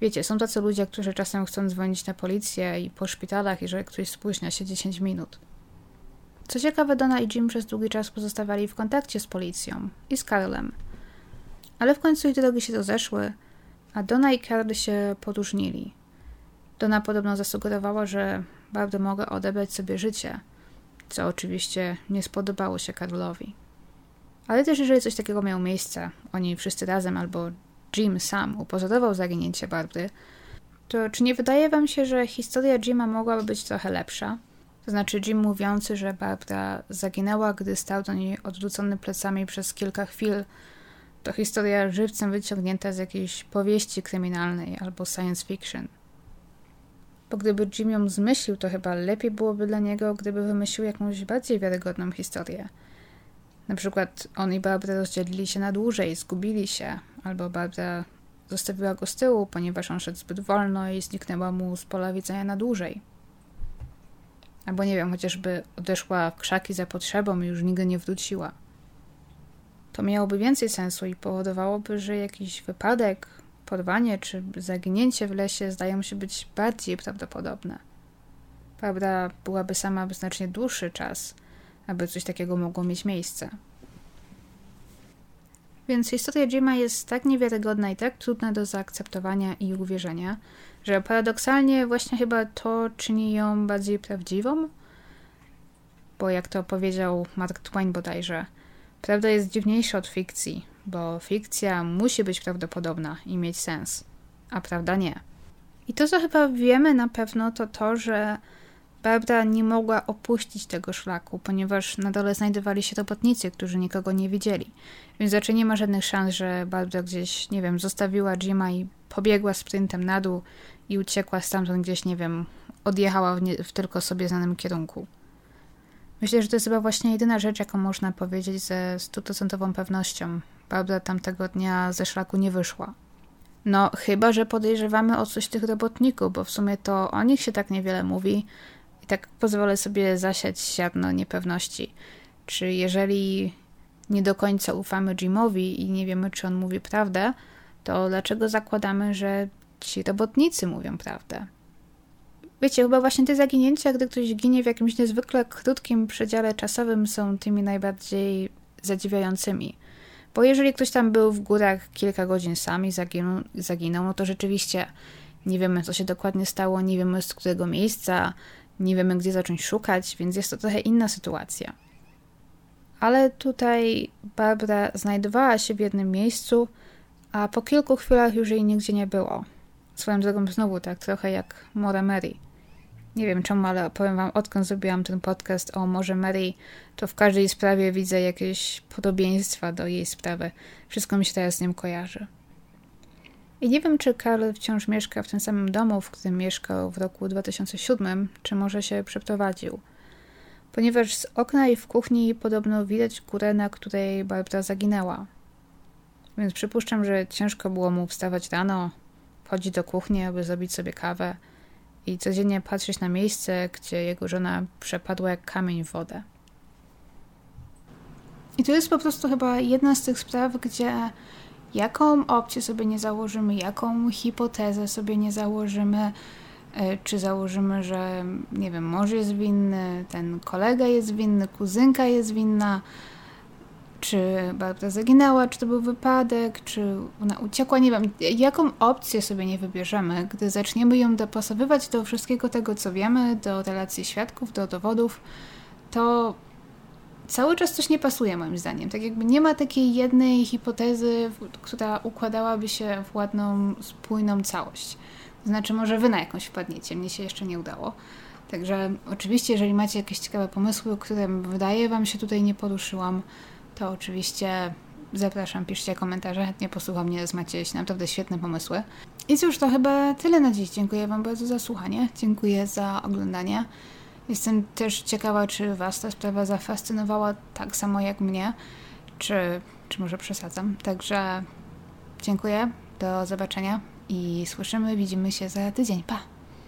[0.01, 4.09] Wiecie, są tacy ludzie, którzy czasem chcą dzwonić na policję i po szpitalach, jeżeli ktoś
[4.09, 5.39] spóźnia się 10 minut.
[6.47, 10.23] Co ciekawe, Donna i Jim przez długi czas pozostawali w kontakcie z policją i z
[10.23, 10.71] Karlem.
[11.79, 13.33] Ale w końcu ich drogi się rozeszły,
[13.93, 15.93] a Donna i Karl się poróżnili.
[16.79, 18.43] Donna podobno zasugerowała, że
[18.73, 20.39] bardzo mogę odebrać sobie życie,
[21.09, 23.55] co oczywiście nie spodobało się Karlowi.
[24.47, 27.51] Ale też jeżeli coś takiego miało miejsce, oni wszyscy razem albo
[27.97, 30.09] Jim sam upozorował zaginięcie Barbry,
[30.87, 34.37] to czy nie wydaje wam się, że historia Jima mogłaby być trochę lepsza?
[34.87, 40.05] To znaczy Jim mówiący, że Barbara zaginęła, gdy stał do niej odwrócony plecami przez kilka
[40.05, 40.45] chwil.
[41.23, 45.87] To historia żywcem wyciągnięta z jakiejś powieści kryminalnej albo science fiction.
[47.29, 51.59] Bo gdyby Jim ją zmyślił, to chyba lepiej byłoby dla niego, gdyby wymyślił jakąś bardziej
[51.59, 52.69] wiarygodną historię.
[53.67, 58.05] Na przykład on i Barbara rozdzielili się na dłużej, zgubili się, albo Barbara
[58.49, 62.43] zostawiła go z tyłu, ponieważ on szedł zbyt wolno i zniknęła mu z pola widzenia
[62.43, 63.16] na dłużej.
[64.67, 68.51] Albo nie wiem, chociażby odeszła w krzaki za potrzebą i już nigdy nie wróciła.
[69.93, 73.27] To miałoby więcej sensu i powodowałoby, że jakiś wypadek,
[73.65, 77.79] porwanie czy zaginięcie w lesie zdają się być bardziej prawdopodobne.
[78.79, 81.35] prawda byłaby sama znacznie dłuższy czas,
[81.87, 83.49] aby coś takiego mogło mieć miejsce.
[85.87, 90.37] Więc historia Jima jest tak niewiarygodna i tak trudna do zaakceptowania i uwierzenia,
[90.87, 94.69] że paradoksalnie właśnie chyba to czyni ją bardziej prawdziwą.
[96.19, 98.45] Bo jak to powiedział Mark Twain bodajże,
[99.01, 104.03] prawda jest dziwniejsza od fikcji, bo fikcja musi być prawdopodobna i mieć sens,
[104.51, 105.19] a prawda nie.
[105.87, 108.37] I to, co chyba wiemy na pewno, to to, że
[109.03, 114.29] Barbara nie mogła opuścić tego szlaku, ponieważ na dole znajdowali się robotnicy, którzy nikogo nie
[114.29, 114.71] widzieli.
[115.19, 119.53] Więc raczej nie ma żadnych szans, że Barbara gdzieś, nie wiem, zostawiła Jima i pobiegła
[119.53, 120.41] sprintem na dół
[120.89, 122.45] i uciekła stamtąd gdzieś, nie wiem,
[122.83, 125.07] odjechała w, nie, w tylko sobie znanym kierunku.
[126.21, 130.39] Myślę, że to jest chyba właśnie jedyna rzecz, jaką można powiedzieć ze stuprocentową pewnością.
[130.69, 132.93] Barbara tamtego dnia ze szlaku nie wyszła.
[133.65, 137.51] No, chyba, że podejrzewamy o coś tych robotników, bo w sumie to o nich się
[137.51, 138.45] tak niewiele mówi
[139.03, 141.93] i tak pozwolę sobie zasiać ziarno niepewności.
[142.45, 143.53] Czy jeżeli
[144.09, 147.33] nie do końca ufamy Jimowi i nie wiemy, czy on mówi prawdę,
[147.83, 149.47] to dlaczego zakładamy, że
[149.79, 151.47] ci robotnicy mówią prawdę?
[152.61, 157.37] Wiecie, chyba właśnie te zaginięcia, gdy ktoś ginie w jakimś niezwykle krótkim przedziale czasowym, są
[157.37, 158.49] tymi najbardziej
[158.81, 159.75] zadziwiającymi.
[160.35, 164.85] Bo jeżeli ktoś tam był w górach kilka godzin sami zaginął, zaginął, no to rzeczywiście
[165.45, 168.33] nie wiemy, co się dokładnie stało, nie wiemy z którego miejsca,
[168.79, 171.73] nie wiemy, gdzie zacząć szukać, więc jest to trochę inna sytuacja.
[172.99, 176.67] Ale tutaj Barbara znajdowała się w jednym miejscu,
[177.31, 179.43] a po kilku chwilach już jej nigdzie nie było.
[179.97, 182.33] Swoją drogą znowu tak trochę jak Mora Mary.
[183.15, 186.53] Nie wiem czemu, ale powiem wam, odkąd zrobiłam ten podcast o Morze Mary,
[186.95, 190.51] to w każdej sprawie widzę jakieś podobieństwa do jej sprawy.
[190.87, 192.27] Wszystko mi się teraz z nim kojarzy.
[193.61, 196.97] I nie wiem, czy Karl wciąż mieszka w tym samym domu, w którym mieszkał w
[196.97, 199.79] roku 2007, czy może się przeprowadził.
[200.71, 205.25] Ponieważ z okna i w kuchni podobno widać górę, na której Barbara zaginęła.
[206.37, 208.91] Więc przypuszczam, że ciężko było mu wstawać rano,
[209.47, 211.35] wchodzić do kuchni, aby zrobić sobie kawę
[212.05, 216.23] i codziennie patrzeć na miejsce, gdzie jego żona przepadła jak kamień w wodę.
[218.57, 220.93] I to jest po prostu chyba jedna z tych spraw, gdzie
[221.73, 226.11] jaką opcję sobie nie założymy, jaką hipotezę sobie nie założymy,
[226.75, 232.33] e, czy założymy, że nie wiem, mąż jest winny, ten kolega jest winny, kuzynka jest
[232.33, 232.81] winna,
[233.99, 234.17] czy
[234.53, 239.57] Barbara zaginęła, czy to był wypadek, czy ona uciekła, nie wiem, jaką opcję sobie nie
[239.57, 245.21] wybierzemy, gdy zaczniemy ją dopasowywać do wszystkiego tego, co wiemy, do relacji świadków, do dowodów,
[245.91, 246.33] to
[247.27, 248.89] cały czas coś nie pasuje moim zdaniem.
[248.89, 251.31] Tak jakby nie ma takiej jednej hipotezy,
[251.61, 254.97] która układałaby się w ładną, spójną całość.
[255.43, 257.93] To znaczy, może wy na jakąś wpadniecie, mnie się jeszcze nie udało.
[258.51, 263.21] Także oczywiście, jeżeli macie jakieś ciekawe pomysły, które wydaje wam się tutaj nie poruszyłam,
[263.79, 264.73] to oczywiście
[265.13, 268.83] zapraszam, piszcie komentarze, chętnie posłucham, nie macie naprawdę świetne pomysły.
[269.27, 270.69] I cóż, to chyba tyle na dziś.
[270.69, 273.65] Dziękuję Wam bardzo za słuchanie, dziękuję za oglądanie.
[274.29, 278.53] Jestem też ciekawa, czy Was ta sprawa zafascynowała tak samo jak mnie,
[279.19, 280.75] czy, czy może przesadzam.
[280.83, 281.43] Także
[282.21, 286.03] dziękuję, do zobaczenia i słyszymy, widzimy się za tydzień.
[286.03, 286.36] Pa!